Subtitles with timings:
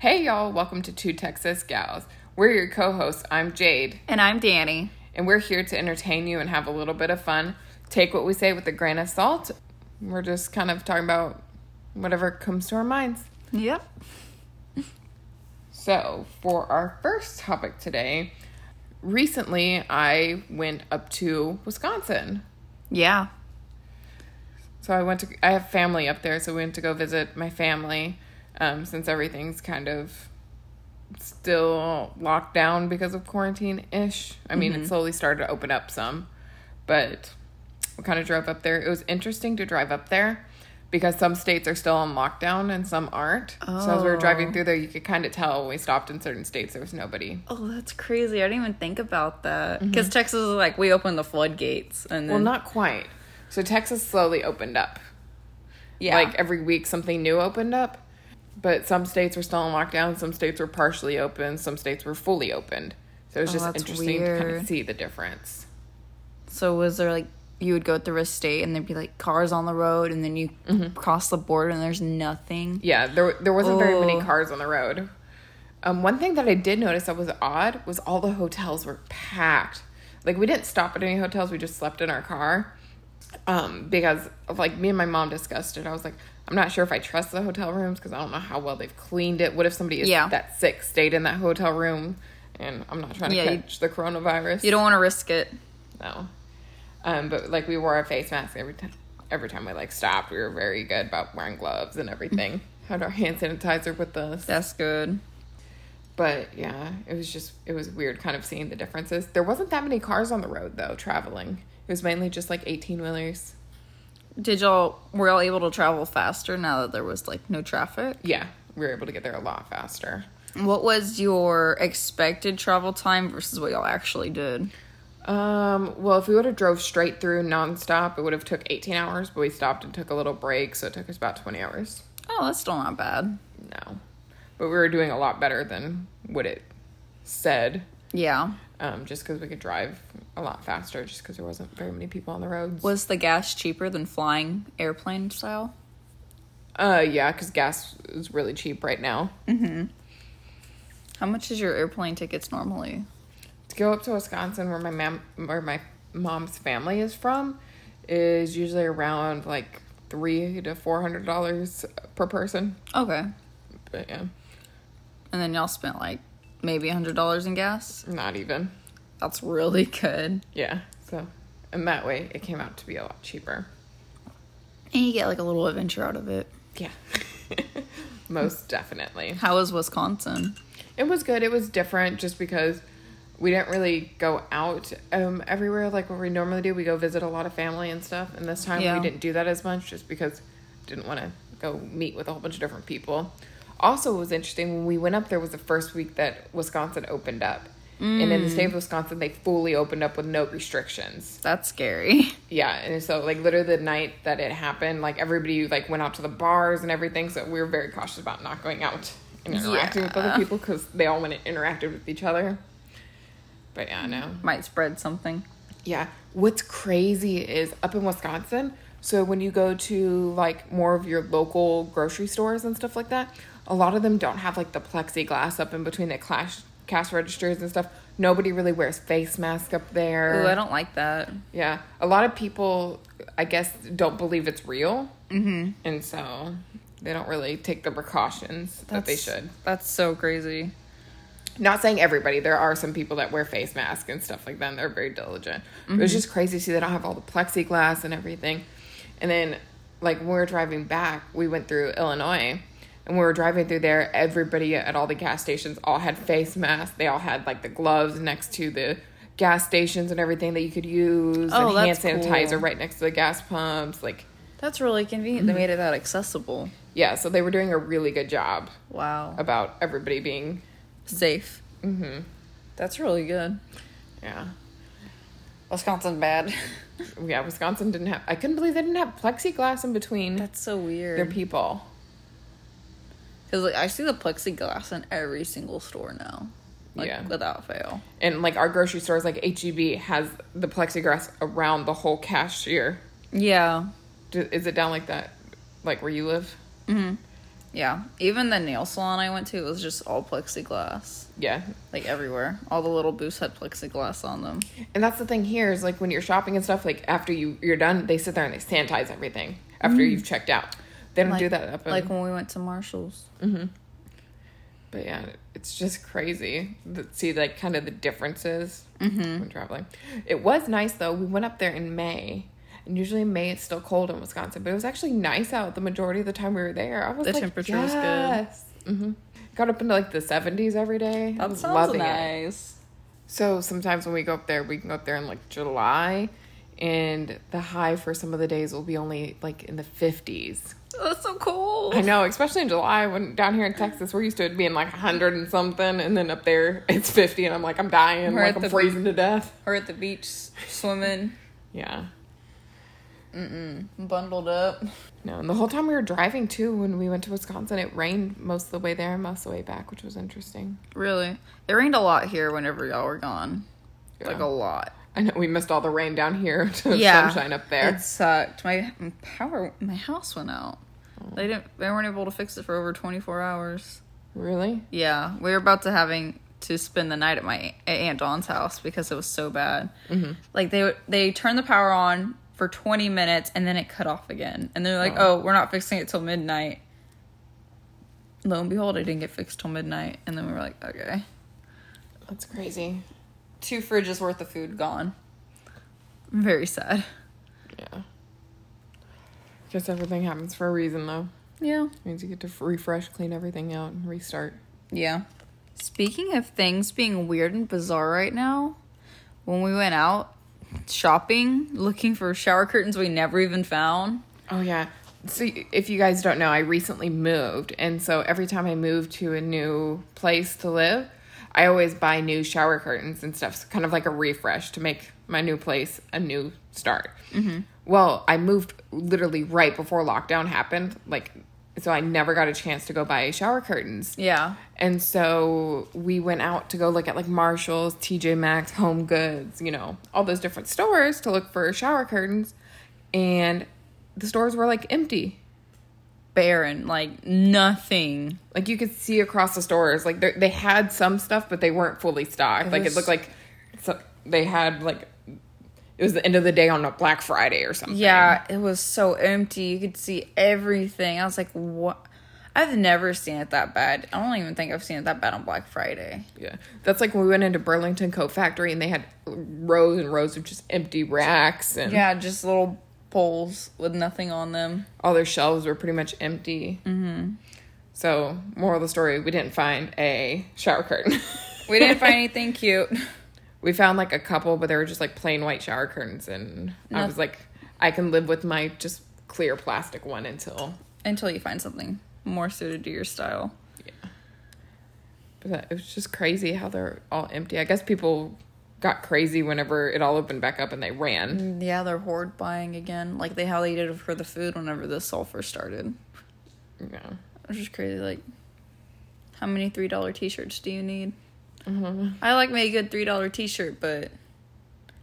[0.00, 2.04] Hey, y'all, welcome to Two Texas Gals.
[2.36, 3.22] We're your co hosts.
[3.30, 4.90] I'm Jade, And I'm Danny.
[5.14, 7.54] and we're here to entertain you and have a little bit of fun.
[7.90, 9.50] Take what we say with a grain of salt.
[10.00, 11.42] We're just kind of talking about
[11.92, 13.24] whatever comes to our minds.
[13.52, 13.86] Yep.
[15.70, 18.32] So, for our first topic today,
[19.02, 22.42] recently I went up to Wisconsin.
[22.90, 23.26] Yeah.
[24.80, 27.36] So I went to I have family up there, so we went to go visit
[27.36, 28.18] my family.
[28.58, 30.28] Um, since everything's kind of
[31.18, 34.34] still locked down because of quarantine ish.
[34.48, 36.28] I mean, it slowly started to open up some,
[36.86, 37.32] but
[37.98, 38.80] we kind of drove up there.
[38.80, 40.46] It was interesting to drive up there
[40.90, 43.56] because some states are still on lockdown and some aren't.
[43.64, 44.52] So as we were driving Oh.
[44.52, 46.92] through there, you could kind of tell when we stopped in certain states there was
[46.92, 47.38] nobody.
[47.48, 48.42] Oh, that's crazy.
[48.42, 49.80] I didn't even think about that.
[49.80, 52.06] Because Texas is like, we opened the floodgates.
[52.06, 53.06] And then, Well, not quite.
[53.48, 54.98] So Texas slowly opened up.
[55.98, 56.14] yeah.
[56.14, 57.98] Like every week, something new opened up.
[58.60, 60.18] But some states were still in lockdown.
[60.18, 61.56] Some states were partially open.
[61.58, 62.94] Some states were fully opened.
[63.30, 65.66] So it was Oh, just interesting to kind of see the difference.
[66.48, 67.26] so was there like,
[67.60, 70.24] you would go through a state and there'd be like cars on the road and
[70.24, 70.94] then you Mm-hmm.
[70.94, 72.80] cross the border and there's nothing?
[72.82, 74.20] Yeah, there there wasn't very many Oh.
[74.22, 75.08] cars on the road.
[75.82, 79.00] Um, one thing that I did notice that was odd was all the hotels were
[79.08, 79.82] packed.
[80.24, 81.50] Like we didn't stop at any hotels.
[81.50, 82.74] We just slept in our car.
[83.46, 85.86] Um, because like me and my mom discussed it.
[85.86, 86.14] I was like,
[86.50, 88.74] I'm not sure if I trust the hotel rooms because I don't know how well
[88.76, 89.54] they've cleaned it.
[89.54, 90.28] What if somebody is Yeah.
[90.28, 92.16] that sick stayed in that hotel room?
[92.58, 94.64] And I'm not trying to Yeah, you- catch the coronavirus.
[94.64, 95.52] You don't want to risk it.
[96.00, 96.26] No.
[97.04, 98.90] Um, but like we wore a face mask every time.
[99.30, 102.60] Every time we like stopped, we were very good about wearing gloves and everything.
[102.88, 104.44] Had our hand sanitizer with us.
[104.44, 105.20] That's good.
[106.16, 109.26] But yeah, it was just it was weird kind of seeing the differences.
[109.28, 111.62] There wasn't that many cars on the road though traveling.
[111.86, 113.54] It was mainly just like 18 wheelers.
[114.40, 118.16] Did y'all, were y'all able to travel faster now that there was like no traffic?
[118.22, 120.24] Yeah, we were able to get there a lot faster.
[120.54, 124.70] What was your expected travel time versus what y'all actually did?
[125.26, 128.94] Um, well, if we would have drove straight through nonstop, it would have took 18
[128.94, 131.60] hours, but we stopped and took a little break, so it took us about 20
[131.60, 132.02] hours.
[132.28, 133.38] Oh, that's still not bad.
[133.58, 133.98] No.
[134.58, 136.62] But we were doing a lot better than what it
[137.24, 137.82] said.
[138.12, 138.52] Yeah.
[138.80, 140.02] Um, just because we could drive
[140.36, 142.82] a lot faster, just because there wasn't very many people on the roads.
[142.82, 145.74] Was the gas cheaper than flying airplane style?
[146.76, 149.30] Uh, yeah, because gas is really cheap right now.
[151.18, 153.04] How much is your airplane tickets normally?
[153.70, 155.80] to go up to Wisconsin, where my mam, where my
[156.12, 157.58] mom's family is from,
[158.08, 161.84] is usually around like three to four hundred dollars
[162.14, 162.76] per person.
[162.94, 163.26] Okay.
[163.92, 164.24] But yeah,
[165.32, 166.20] And then y'all spent like
[166.62, 168.04] maybe a hundred dollars in gas?
[168.06, 168.70] not even.
[169.20, 170.44] That's really good.
[170.54, 171.26] Yeah, so
[171.72, 173.66] and that way it came out to be a lot cheaper.
[174.92, 176.46] And you get like a little adventure out of it.
[176.76, 176.88] Yeah,
[178.28, 179.32] most definitely.
[179.32, 180.56] How was Wisconsin?
[180.96, 181.42] It was good.
[181.42, 182.80] It was different just because
[183.38, 186.74] we didn't really go out um, everywhere like what we normally do.
[186.74, 188.96] We go visit a lot of family and stuff, and this time Yeah.
[188.98, 190.42] we didn't do that as much just because
[190.86, 193.32] didn't want to go meet with a whole bunch of different people.
[193.80, 197.06] Also, it was interesting when we went up there was the first week that Wisconsin
[197.08, 197.62] opened up,
[197.98, 198.50] and in the mm.
[198.50, 201.38] state of Wisconsin they fully opened up with no restrictions.
[201.42, 202.32] That's scary.
[202.52, 206.14] Yeah, and so like literally the night that it happened, like everybody like went out
[206.14, 207.30] to the bars and everything.
[207.30, 209.12] So we were very cautious about not going out
[209.46, 212.58] and interacting with other people because they all went and interacted with each other.
[213.74, 215.44] But yeah, no, Might spread something.
[215.84, 216.08] yeah.
[216.32, 218.72] What's crazy is up in Wisconsin.
[219.00, 223.08] So when you go to like more of your local grocery stores and stuff like
[223.10, 223.32] that,
[223.70, 227.12] a lot of them don't have like the plexiglass up in between the cash cash
[227.12, 227.86] registers and stuff.
[228.18, 230.42] Nobody really wears face mask up there.
[230.42, 231.30] Ooh, I don't like that.
[231.52, 233.00] Yeah, a lot of people,
[233.38, 235.70] I guess, don't believe it's real, mm-hmm.
[235.84, 236.56] and so
[237.00, 239.48] they don't really take the precautions that they should.
[239.64, 240.72] That's so crazy.
[241.58, 242.40] Not saying everybody.
[242.40, 244.70] There are some people that wear face masks and stuff like that.
[244.70, 245.62] and They're very diligent.
[245.88, 248.64] It's just crazy to see they don't have all the plexiglass and everything.
[249.20, 249.56] And then,
[250.00, 252.60] like when we were driving back, we went through Illinois,
[253.06, 254.14] and we were driving through there.
[254.14, 256.96] Everybody at all the gas stations all had face masks.
[256.96, 258.96] They all had like the gloves next to the
[259.36, 262.58] gas stations and everything that you could use, Oh, and hand sanitizer cool.
[262.58, 264.02] right next to the gas pumps.
[264.02, 264.26] Like,
[264.58, 265.46] That's really convenient.
[265.46, 266.68] They made it that accessible.
[266.94, 269.34] yeah, so they were doing a really good job Wow.
[269.38, 270.60] about everybody being,
[271.06, 271.62] Safe.
[271.82, 272.20] Mm-hmm.
[272.76, 273.58] That's really good.
[274.22, 274.48] yeah.
[275.70, 276.52] Wisconsin bad.
[277.26, 278.20] Yeah, Wisconsin didn't have.
[278.26, 281.16] I couldn't believe they didn't have plexiglass in between That's so weird.
[281.16, 281.34] their weird.
[281.34, 281.80] people.
[283.50, 286.46] Because like I see the plexiglass in every single store now,
[286.94, 287.26] like Yeah.
[287.26, 288.00] without fail.
[288.20, 293.00] And like our grocery stores, like HEB, has the plexiglass around the whole cashier.
[293.32, 293.86] Yeah.
[294.30, 295.30] Do- Is it down like that,
[295.82, 296.54] like where you live?
[296.86, 297.16] Mm-hmm.
[297.72, 298.02] Yeah.
[298.20, 301.24] Even the nail salon I went to, it was just all plexiglass.
[301.38, 301.62] Yeah.
[301.92, 302.60] Like everywhere.
[302.70, 304.60] All the little booths had plexiglass on them.
[304.94, 307.58] And that's the thing here is like when you're shopping and stuff, like after you
[307.62, 310.76] you're done, they sit there and they sanitize everything after you've checked out.
[311.14, 313.24] They don't Like, do that up like when we went to Marshall's.
[314.90, 315.24] but yeah,
[315.54, 319.86] it's just crazy to see like kind of the differences when traveling.
[320.26, 321.12] It was nice though.
[321.12, 322.46] We went up there in May.
[322.86, 325.74] And usually in May it's still cold in Wisconsin, but it was actually nice out
[325.74, 327.06] the majority of the time we were there.
[327.06, 328.48] I was The like, temperature was good.
[328.94, 329.12] Mm-hmm.
[329.54, 331.28] Got up into like the 70s every day.
[331.28, 332.04] I That was sounds loving it.
[332.04, 332.76] nice.
[333.26, 336.30] So sometimes when we go up there, we can go up there in like July,
[336.78, 340.74] and the high for some of the days will be only like in the 50s.
[340.98, 341.92] That's so cool.
[341.94, 344.74] I know, especially in July when down here in Texas, we're used to it being
[344.74, 348.34] like 100 and something, and then up there it's 50, and I'm like, I'm dying,
[348.34, 349.52] We're like I'm freezing to death.
[349.64, 350.26] We're at the beach
[350.68, 351.32] swimming,
[351.72, 352.06] Yeah.
[353.34, 353.86] Mm-mm.
[353.96, 354.84] Bundled up.
[355.22, 357.94] No, and the whole time we were driving too, when we went to Wisconsin, it
[357.94, 360.78] rained most of the way there and most of the way back, which was interesting.
[360.94, 361.38] Really?
[361.68, 363.64] It rained a lot here whenever y'all were gone.
[364.20, 364.92] Like a lot.
[365.16, 367.28] I know we missed all the rain down here to yeah.
[367.28, 367.94] sunshine up there.
[367.96, 368.64] It sucked.
[368.64, 368.92] My
[369.22, 370.78] power, my house went out.
[371.34, 371.64] They didn't.
[371.78, 374.00] They weren't able to fix it for over twenty four hours.
[374.34, 374.82] Really?
[374.90, 378.46] Yeah, we were about to having to spend the night at my at Aunt Dawn's
[378.46, 379.90] house because it was so bad.
[380.08, 380.32] Mm-hmm.
[380.54, 384.30] Like they they turned the power on for twenty minutes and then it cut off
[384.30, 385.38] again, and they're like, Oh.
[385.38, 386.80] "Oh, we're not fixing it till midnight."
[388.44, 391.22] Lo and behold, it didn't get fixed till midnight, and then we were like, "Okay."
[392.28, 393.02] That's crazy.
[393.60, 395.14] Two fridges worth of food gone.
[396.30, 397.04] Very sad.
[397.78, 398.02] Yeah.
[399.70, 401.28] Guess everything happens for a reason, though.
[401.60, 401.88] Yeah.
[402.04, 404.54] means you get to refresh, clean everything out, and restart.
[404.90, 405.22] Yeah.
[405.74, 408.76] Speaking of things being weird and bizarre right now,
[409.44, 410.34] when we went out
[410.88, 414.22] shopping looking for shower curtains we never even found.
[414.50, 414.86] Oh yeah.
[415.26, 419.10] So if you guys don't know, I recently moved, and so every time I move
[419.10, 421.08] to a new place to live,
[421.52, 424.80] I always buy new shower curtains and stuff, so kind of like a refresh to
[424.80, 427.10] make my new place a new start.
[427.32, 427.60] Mm-hmm.
[427.84, 431.32] Well, I moved literally right before lockdown happened, like
[431.78, 434.14] so I never got a chance to go buy shower curtains.
[434.18, 434.54] Yeah.
[434.76, 439.62] And so we went out to go look at like Marshalls, TJ Maxx, Home Goods,
[439.62, 442.54] you know, all those different stores to look for shower curtains.
[443.14, 443.66] And
[444.16, 445.39] the stores were like empty.
[446.40, 448.38] Barren, like nothing.
[448.54, 451.70] Like you could see across the stores, like they they had some stuff, but they
[451.70, 452.68] weren't fully stocked.
[452.68, 453.28] It like it looked like
[453.82, 457.64] so they had like it was the end of the day on a Black Friday
[457.64, 457.98] or something.
[457.98, 459.64] Yeah, it was so empty.
[459.64, 461.20] You could see everything.
[461.20, 462.06] I was like, what?
[462.56, 464.08] I've never seen it that bad.
[464.10, 466.24] I don't even think I've seen it that bad on Black Friday.
[466.38, 466.56] Yeah.
[466.84, 470.38] That's like when we went into Burlington Coat Factory and they had rows and rows
[470.38, 474.86] of just empty racks and Yeah, just little poles with nothing on them.
[475.02, 476.80] all their shelves were pretty much empty.
[476.86, 477.32] Mm-hmm.
[477.92, 481.20] So, moral of the story, we didn't find a shower curtain.
[481.68, 482.88] We didn't find anything cute.
[483.62, 486.74] we found like a couple, but they were just like plain white shower curtains, and
[486.92, 487.38] I was like,
[487.78, 490.74] I can live with my just clear plastic one until.
[491.04, 493.54] Until you find something more suited to your style.
[493.86, 493.92] Yeah,
[495.38, 497.56] but that, it was just crazy how they're all empty.
[497.56, 498.36] I guess people
[498.80, 501.38] got crazy whenever it all opened back up and they ran.
[501.38, 504.86] Mm, yeah, they're hoard buying again, like they how they did for the food whenever
[504.86, 505.94] the sulfur started.
[506.80, 506.96] Yeah.
[506.96, 507.98] It was just crazy.
[507.98, 508.20] Like,
[509.38, 511.12] how many three dollar t shirts do you need?
[511.66, 512.08] Mm-hmm.
[512.22, 514.10] I like me a good three dollar t shirt, but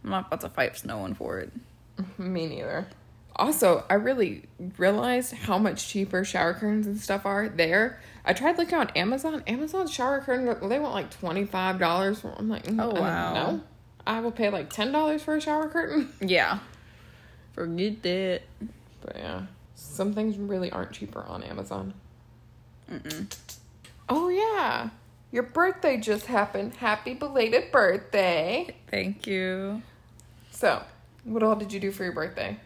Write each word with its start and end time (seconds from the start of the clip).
I'm 0.04 0.10
not 0.10 0.26
about 0.26 0.40
to 0.42 0.48
fight 0.48 0.84
no 0.84 0.98
one 0.98 1.14
for 1.14 1.38
it. 1.38 1.52
Me 2.18 2.46
neither. 2.46 2.86
Also, 3.36 3.84
I 3.88 3.94
really 3.94 4.44
realized 4.78 5.32
how 5.32 5.58
much 5.58 5.88
cheaper 5.88 6.24
shower 6.24 6.54
curtains 6.54 6.86
and 6.86 6.98
stuff 6.98 7.24
are 7.24 7.48
there. 7.48 8.00
I 8.28 8.34
tried 8.34 8.58
looking 8.58 8.74
on 8.78 8.90
Amazon. 8.90 9.42
Amazon's 9.46 9.90
shower 9.92 10.20
curtain, 10.20 10.44
they 10.68 10.78
want 10.78 10.92
like 10.94 11.10
twenty 11.10 11.46
five 11.46 11.78
dollars. 11.78 12.22
I'm 12.36 12.48
like, 12.48 12.64
mm, 12.64 12.78
Oh, 12.80 13.00
wow. 13.00 13.32
no, 13.32 13.60
I 14.06 14.20
will 14.20 14.30
pay 14.30 14.50
like 14.50 14.70
ten 14.70 14.92
dollars 14.92 15.22
for 15.22 15.34
a 15.34 15.40
shower 15.40 15.68
curtain. 15.68 16.10
Yeah, 16.20 16.58
forget 17.54 18.02
that. 18.02 18.42
But 19.00 19.16
yeah, 19.16 19.46
some 19.74 20.12
things 20.12 20.36
really 20.36 20.70
aren't 20.70 20.92
cheaper 20.92 21.22
on 21.22 21.42
Amazon. 21.42 21.94
Oh 24.10 24.28
yeah, 24.28 24.90
your 25.32 25.42
birthday 25.44 25.96
just 25.98 26.26
happened. 26.26 26.74
Happy 26.76 27.14
belated 27.14 27.72
birthday! 27.72 28.74
Thank 28.90 29.26
you. 29.26 29.82
So, 30.50 30.82
what 31.24 31.42
all 31.42 31.56
did 31.56 31.72
you 31.72 31.80
do 31.80 31.92
for 31.92 32.04
your 32.04 32.12
birthday? 32.12 32.58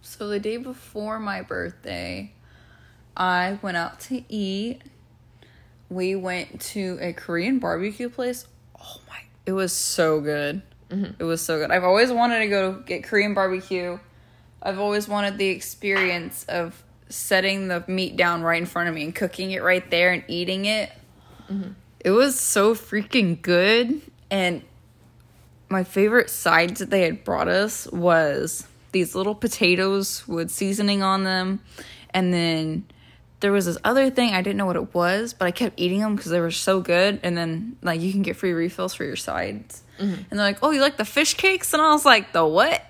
So 0.00 0.28
the 0.28 0.38
day 0.40 0.58
before 0.58 1.18
my 1.18 1.40
birthday, 1.42 2.32
I 3.16 3.58
went 3.62 3.76
out 3.76 4.00
to 4.00 4.22
eat. 4.28 4.82
We 5.88 6.16
went 6.16 6.60
to 6.60 6.98
a 7.00 7.12
Korean 7.12 7.58
barbecue 7.58 8.08
place. 8.08 8.46
Oh 8.80 9.00
my! 9.08 9.18
It 9.46 9.52
was 9.52 9.72
so 9.72 10.20
good. 10.20 10.62
Mm-hmm. 10.90 11.20
It 11.20 11.24
was 11.24 11.40
so 11.40 11.58
good. 11.58 11.70
I've 11.70 11.84
always 11.84 12.10
wanted 12.10 12.40
to 12.40 12.46
go 12.48 12.72
get 12.72 13.04
Korean 13.04 13.34
barbecue. 13.34 13.98
I've 14.62 14.78
always 14.78 15.08
wanted 15.08 15.38
the 15.38 15.48
experience 15.48 16.44
of 16.48 16.82
setting 17.08 17.68
the 17.68 17.84
meat 17.86 18.16
down 18.16 18.42
right 18.42 18.60
in 18.60 18.66
front 18.66 18.88
of 18.88 18.94
me 18.94 19.04
and 19.04 19.14
cooking 19.14 19.50
it 19.50 19.62
right 19.62 19.88
there 19.90 20.12
and 20.12 20.24
eating 20.26 20.64
it. 20.64 20.90
Mm-hmm. 21.50 21.72
It 22.00 22.10
was 22.10 22.38
so 22.38 22.74
freaking 22.74 23.40
good. 23.40 24.00
And 24.30 24.62
my 25.68 25.84
favorite 25.84 26.30
sides 26.30 26.80
that 26.80 26.90
they 26.90 27.02
had 27.02 27.24
brought 27.24 27.48
us 27.48 27.86
was 27.88 28.66
these 28.92 29.14
little 29.14 29.34
potatoes 29.34 30.26
with 30.26 30.50
seasoning 30.50 31.02
on 31.02 31.24
them. 31.24 31.60
And 32.10 32.32
then 32.32 32.84
there 33.44 33.52
was 33.52 33.66
this 33.66 33.76
other 33.84 34.08
thing, 34.08 34.32
I 34.32 34.40
didn't 34.40 34.56
know 34.56 34.64
what 34.64 34.76
it 34.76 34.94
was, 34.94 35.34
but 35.34 35.44
I 35.44 35.50
kept 35.50 35.78
eating 35.78 36.00
them 36.00 36.16
because 36.16 36.30
they 36.30 36.40
were 36.40 36.50
so 36.50 36.80
good. 36.80 37.20
And 37.22 37.36
then, 37.36 37.76
like, 37.82 38.00
you 38.00 38.10
can 38.10 38.22
get 38.22 38.36
free 38.36 38.52
refills 38.52 38.94
for 38.94 39.04
your 39.04 39.16
sides. 39.16 39.82
Mm-hmm. 39.98 40.14
And 40.14 40.24
they're 40.30 40.46
like, 40.46 40.60
oh, 40.62 40.70
you 40.70 40.80
like 40.80 40.96
the 40.96 41.04
fish 41.04 41.34
cakes? 41.34 41.74
And 41.74 41.82
I 41.82 41.90
was 41.90 42.06
like, 42.06 42.32
the 42.32 42.46
what? 42.46 42.82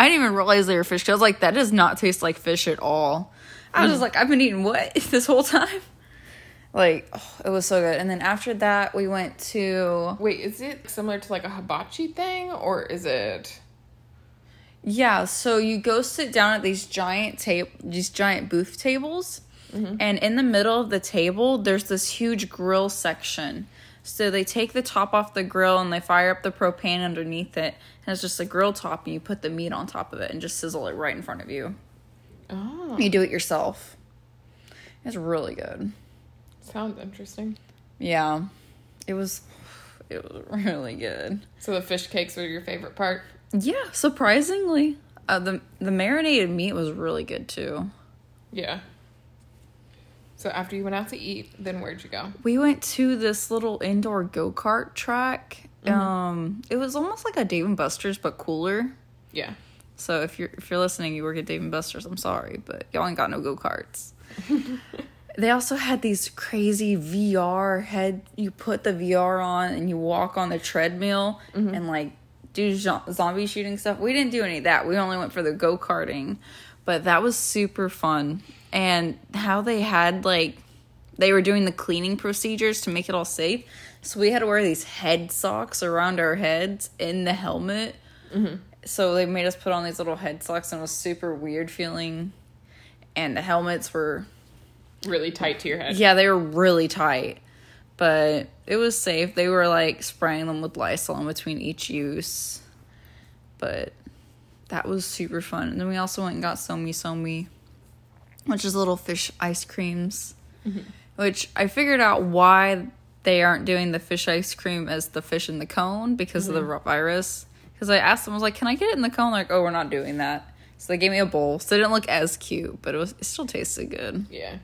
I 0.00 0.08
didn't 0.08 0.22
even 0.22 0.34
realize 0.34 0.66
they 0.66 0.76
were 0.76 0.84
fish 0.84 1.02
cakes. 1.02 1.10
I 1.10 1.12
was 1.12 1.20
like, 1.20 1.40
that 1.40 1.52
does 1.52 1.74
not 1.74 1.98
taste 1.98 2.22
like 2.22 2.38
fish 2.38 2.68
at 2.68 2.80
all. 2.80 3.34
I 3.74 3.82
was 3.82 3.90
just 3.90 3.96
mm-hmm. 3.96 4.02
like, 4.04 4.16
I've 4.16 4.30
been 4.30 4.40
eating 4.40 4.64
what 4.64 4.94
this 5.10 5.26
whole 5.26 5.42
time? 5.42 5.82
Like, 6.72 7.06
oh, 7.12 7.34
it 7.44 7.50
was 7.50 7.66
so 7.66 7.78
good. 7.78 8.00
And 8.00 8.08
then 8.08 8.22
after 8.22 8.54
that, 8.54 8.94
we 8.94 9.08
went 9.08 9.36
to 9.50 10.16
Wait, 10.18 10.40
is 10.40 10.62
it 10.62 10.88
similar 10.88 11.18
to 11.18 11.30
like 11.30 11.44
a 11.44 11.50
hibachi 11.50 12.06
thing 12.06 12.50
or 12.50 12.82
is 12.82 13.04
it 13.04 13.60
Yeah, 14.82 15.26
so 15.26 15.58
you 15.58 15.76
go 15.76 16.00
sit 16.00 16.32
down 16.32 16.54
at 16.54 16.62
these 16.62 16.86
giant 16.86 17.38
tape, 17.38 17.72
these 17.84 18.08
giant 18.08 18.48
booth 18.48 18.78
tables, 18.78 19.42
and 19.72 20.18
in 20.18 20.36
the 20.36 20.42
middle 20.42 20.80
of 20.80 20.90
the 20.90 21.00
table, 21.00 21.58
there's 21.58 21.84
this 21.84 22.08
huge 22.08 22.48
grill 22.48 22.88
section. 22.88 23.66
So 24.02 24.30
they 24.30 24.42
take 24.44 24.72
the 24.72 24.80
top 24.82 25.12
off 25.12 25.34
the 25.34 25.42
grill 25.42 25.78
and 25.78 25.92
they 25.92 26.00
fire 26.00 26.30
up 26.30 26.42
the 26.42 26.50
propane 26.50 27.04
underneath 27.04 27.56
it, 27.58 27.74
and 28.06 28.12
it's 28.12 28.22
just 28.22 28.40
a 28.40 28.44
grill 28.46 28.72
top, 28.72 29.04
and 29.04 29.12
you 29.14 29.20
put 29.20 29.42
the 29.42 29.50
meat 29.50 29.72
on 29.72 29.86
top 29.86 30.12
of 30.14 30.20
it 30.20 30.30
and 30.30 30.40
just 30.40 30.56
sizzle 30.58 30.86
it 30.86 30.94
right 30.94 31.14
in 31.14 31.22
front 31.22 31.42
of 31.42 31.50
you. 31.50 31.74
Oh, 32.50 32.96
You 32.98 33.10
do 33.10 33.20
it 33.22 33.30
yourself. 33.30 33.96
It's 35.04 35.16
really 35.16 35.54
good. 35.54 35.92
sounds 36.62 36.98
interesting. 36.98 37.58
Yeah, 37.98 38.42
it 39.06 39.14
was. 39.14 39.42
It 40.08 40.24
was 40.24 40.42
really 40.64 40.94
good. 40.94 41.40
So 41.58 41.74
the 41.74 41.82
fish 41.82 42.06
cakes 42.06 42.36
were 42.36 42.46
your 42.46 42.62
favorite 42.62 42.96
part? 42.96 43.22
Yeah, 43.52 43.90
surprisingly, 43.92 44.96
uh, 45.28 45.38
the 45.38 45.60
the 45.80 45.90
marinated 45.90 46.48
meat 46.48 46.72
was 46.72 46.90
really 46.92 47.24
good 47.24 47.46
too. 47.48 47.90
Yeah. 48.52 48.80
So 50.38 50.50
after 50.50 50.76
you 50.76 50.84
went 50.84 50.94
out 50.94 51.08
to 51.08 51.18
eat, 51.18 51.50
then 51.58 51.80
where'd 51.80 52.02
you 52.02 52.08
go? 52.08 52.32
We 52.44 52.58
went 52.58 52.80
to 52.94 53.16
this 53.16 53.50
little 53.50 53.80
indoor 53.82 54.22
go 54.22 54.52
kart 54.52 54.94
track. 54.94 55.68
Um, 55.84 56.62
it 56.70 56.76
was 56.76 56.94
almost 56.94 57.24
like 57.24 57.36
a 57.36 57.44
Dave 57.44 57.64
and 57.64 57.76
Buster's 57.76 58.18
but 58.18 58.38
cooler. 58.38 58.92
Yeah. 59.32 59.54
So 59.96 60.22
if 60.22 60.38
you're 60.38 60.50
if 60.56 60.70
you're 60.70 60.78
listening, 60.78 61.16
you 61.16 61.24
work 61.24 61.38
at 61.38 61.46
Dave 61.46 61.60
and 61.60 61.72
Buster's. 61.72 62.06
I'm 62.06 62.16
sorry, 62.16 62.62
but 62.64 62.86
y'all 62.92 63.06
ain't 63.06 63.16
got 63.16 63.30
no 63.30 63.40
go 63.40 63.56
karts. 63.56 64.12
they 65.36 65.50
also 65.50 65.74
had 65.74 66.02
these 66.02 66.28
crazy 66.28 66.96
VR 66.96 67.82
head. 67.82 68.22
You 68.36 68.52
put 68.52 68.84
the 68.84 68.92
VR 68.92 69.44
on 69.44 69.72
and 69.72 69.88
you 69.88 69.98
walk 69.98 70.36
on 70.36 70.50
the 70.50 70.58
treadmill 70.60 71.40
and 71.52 71.88
like 71.88 72.12
do 72.52 72.76
zo- 72.76 73.02
zombie 73.10 73.46
shooting 73.46 73.76
stuff. 73.76 73.98
We 73.98 74.12
didn't 74.12 74.30
do 74.30 74.44
any 74.44 74.58
of 74.58 74.64
that. 74.64 74.86
We 74.86 74.96
only 74.96 75.16
went 75.16 75.32
for 75.32 75.42
the 75.42 75.52
go 75.52 75.76
karting, 75.76 76.36
but 76.84 77.02
that 77.04 77.22
was 77.22 77.36
super 77.36 77.88
fun. 77.88 78.42
And 78.72 79.18
how 79.34 79.60
they 79.62 79.80
had 79.80 80.24
like 80.24 80.58
they 81.16 81.32
were 81.32 81.42
doing 81.42 81.64
the 81.64 81.72
cleaning 81.72 82.16
procedures 82.16 82.80
to 82.82 82.90
make 82.90 83.08
it 83.08 83.14
all 83.14 83.24
safe. 83.24 83.64
So 84.02 84.20
we 84.20 84.30
had 84.30 84.38
to 84.40 84.46
wear 84.46 84.62
these 84.62 84.84
head 84.84 85.32
socks 85.32 85.82
around 85.82 86.20
our 86.20 86.36
heads 86.36 86.90
in 86.98 87.24
the 87.24 87.32
helmet. 87.32 87.96
Mm-hmm. 88.32 88.56
So 88.84 89.14
they 89.14 89.26
made 89.26 89.46
us 89.46 89.56
put 89.56 89.72
on 89.72 89.84
these 89.84 89.98
little 89.98 90.16
head 90.16 90.42
socks 90.42 90.70
and 90.72 90.78
it 90.78 90.82
was 90.82 90.92
super 90.92 91.34
weird 91.34 91.70
feeling. 91.70 92.32
And 93.16 93.36
the 93.36 93.42
helmets 93.42 93.92
were 93.92 94.26
Really 95.06 95.30
tight 95.30 95.60
to 95.60 95.68
your 95.68 95.78
head. 95.78 95.96
yeah, 95.96 96.14
they 96.14 96.26
were 96.28 96.38
really 96.38 96.88
tight. 96.88 97.38
But 97.96 98.48
it 98.66 98.76
was 98.76 98.96
safe. 98.96 99.34
They 99.34 99.48
were 99.48 99.66
like 99.66 100.02
spraying 100.04 100.46
them 100.46 100.60
with 100.60 100.76
Lysol 100.76 101.18
in 101.18 101.26
between 101.26 101.60
each 101.60 101.90
use. 101.90 102.60
But 103.58 103.92
that 104.68 104.86
was 104.86 105.04
super 105.04 105.40
fun. 105.40 105.68
And 105.68 105.80
then 105.80 105.88
we 105.88 105.96
also 105.96 106.22
went 106.22 106.34
and 106.34 106.42
got 106.42 106.58
Somi 106.58 106.90
Somi, 106.90 107.48
which 108.48 108.64
is 108.64 108.74
little 108.74 108.96
fish 108.96 109.30
ice 109.40 109.64
creams. 109.64 110.34
Which 111.16 111.48
I 111.56 111.66
figured 111.66 112.00
out 112.00 112.22
why 112.22 112.88
they 113.22 113.42
aren't 113.42 113.64
doing 113.64 113.92
the 113.92 113.98
fish 113.98 114.28
ice 114.28 114.54
cream 114.54 114.88
as 114.88 115.08
the 115.08 115.22
fish 115.22 115.48
in 115.48 115.58
the 115.58 115.66
cone 115.66 116.16
because 116.16 116.48
of 116.48 116.54
the 116.54 116.62
virus. 116.62 117.46
Because 117.72 117.90
I 117.90 117.98
asked 117.98 118.24
them, 118.24 118.34
I 118.34 118.36
was 118.36 118.42
like, 118.42 118.54
"Can 118.54 118.68
I 118.68 118.74
get 118.74 118.90
it 118.90 118.96
in 118.96 119.02
the 119.02 119.10
cone?" 119.10 119.32
They're 119.32 119.40
like, 119.40 119.50
"Oh, 119.50 119.62
we're 119.62 119.70
not 119.70 119.90
doing 119.90 120.18
that." 120.18 120.52
So 120.78 120.92
they 120.92 120.96
gave 120.96 121.10
me 121.10 121.18
a 121.18 121.26
bowl. 121.26 121.58
So 121.58 121.74
it 121.74 121.78
didn't 121.78 121.92
look 121.92 122.08
as 122.08 122.36
cute, 122.36 122.80
but 122.82 122.94
it 122.94 122.98
was 122.98 123.12
it 123.12 123.24
still 123.24 123.46
tasted 123.46 123.90
good. 123.90 124.26
Yeah. 124.30 124.58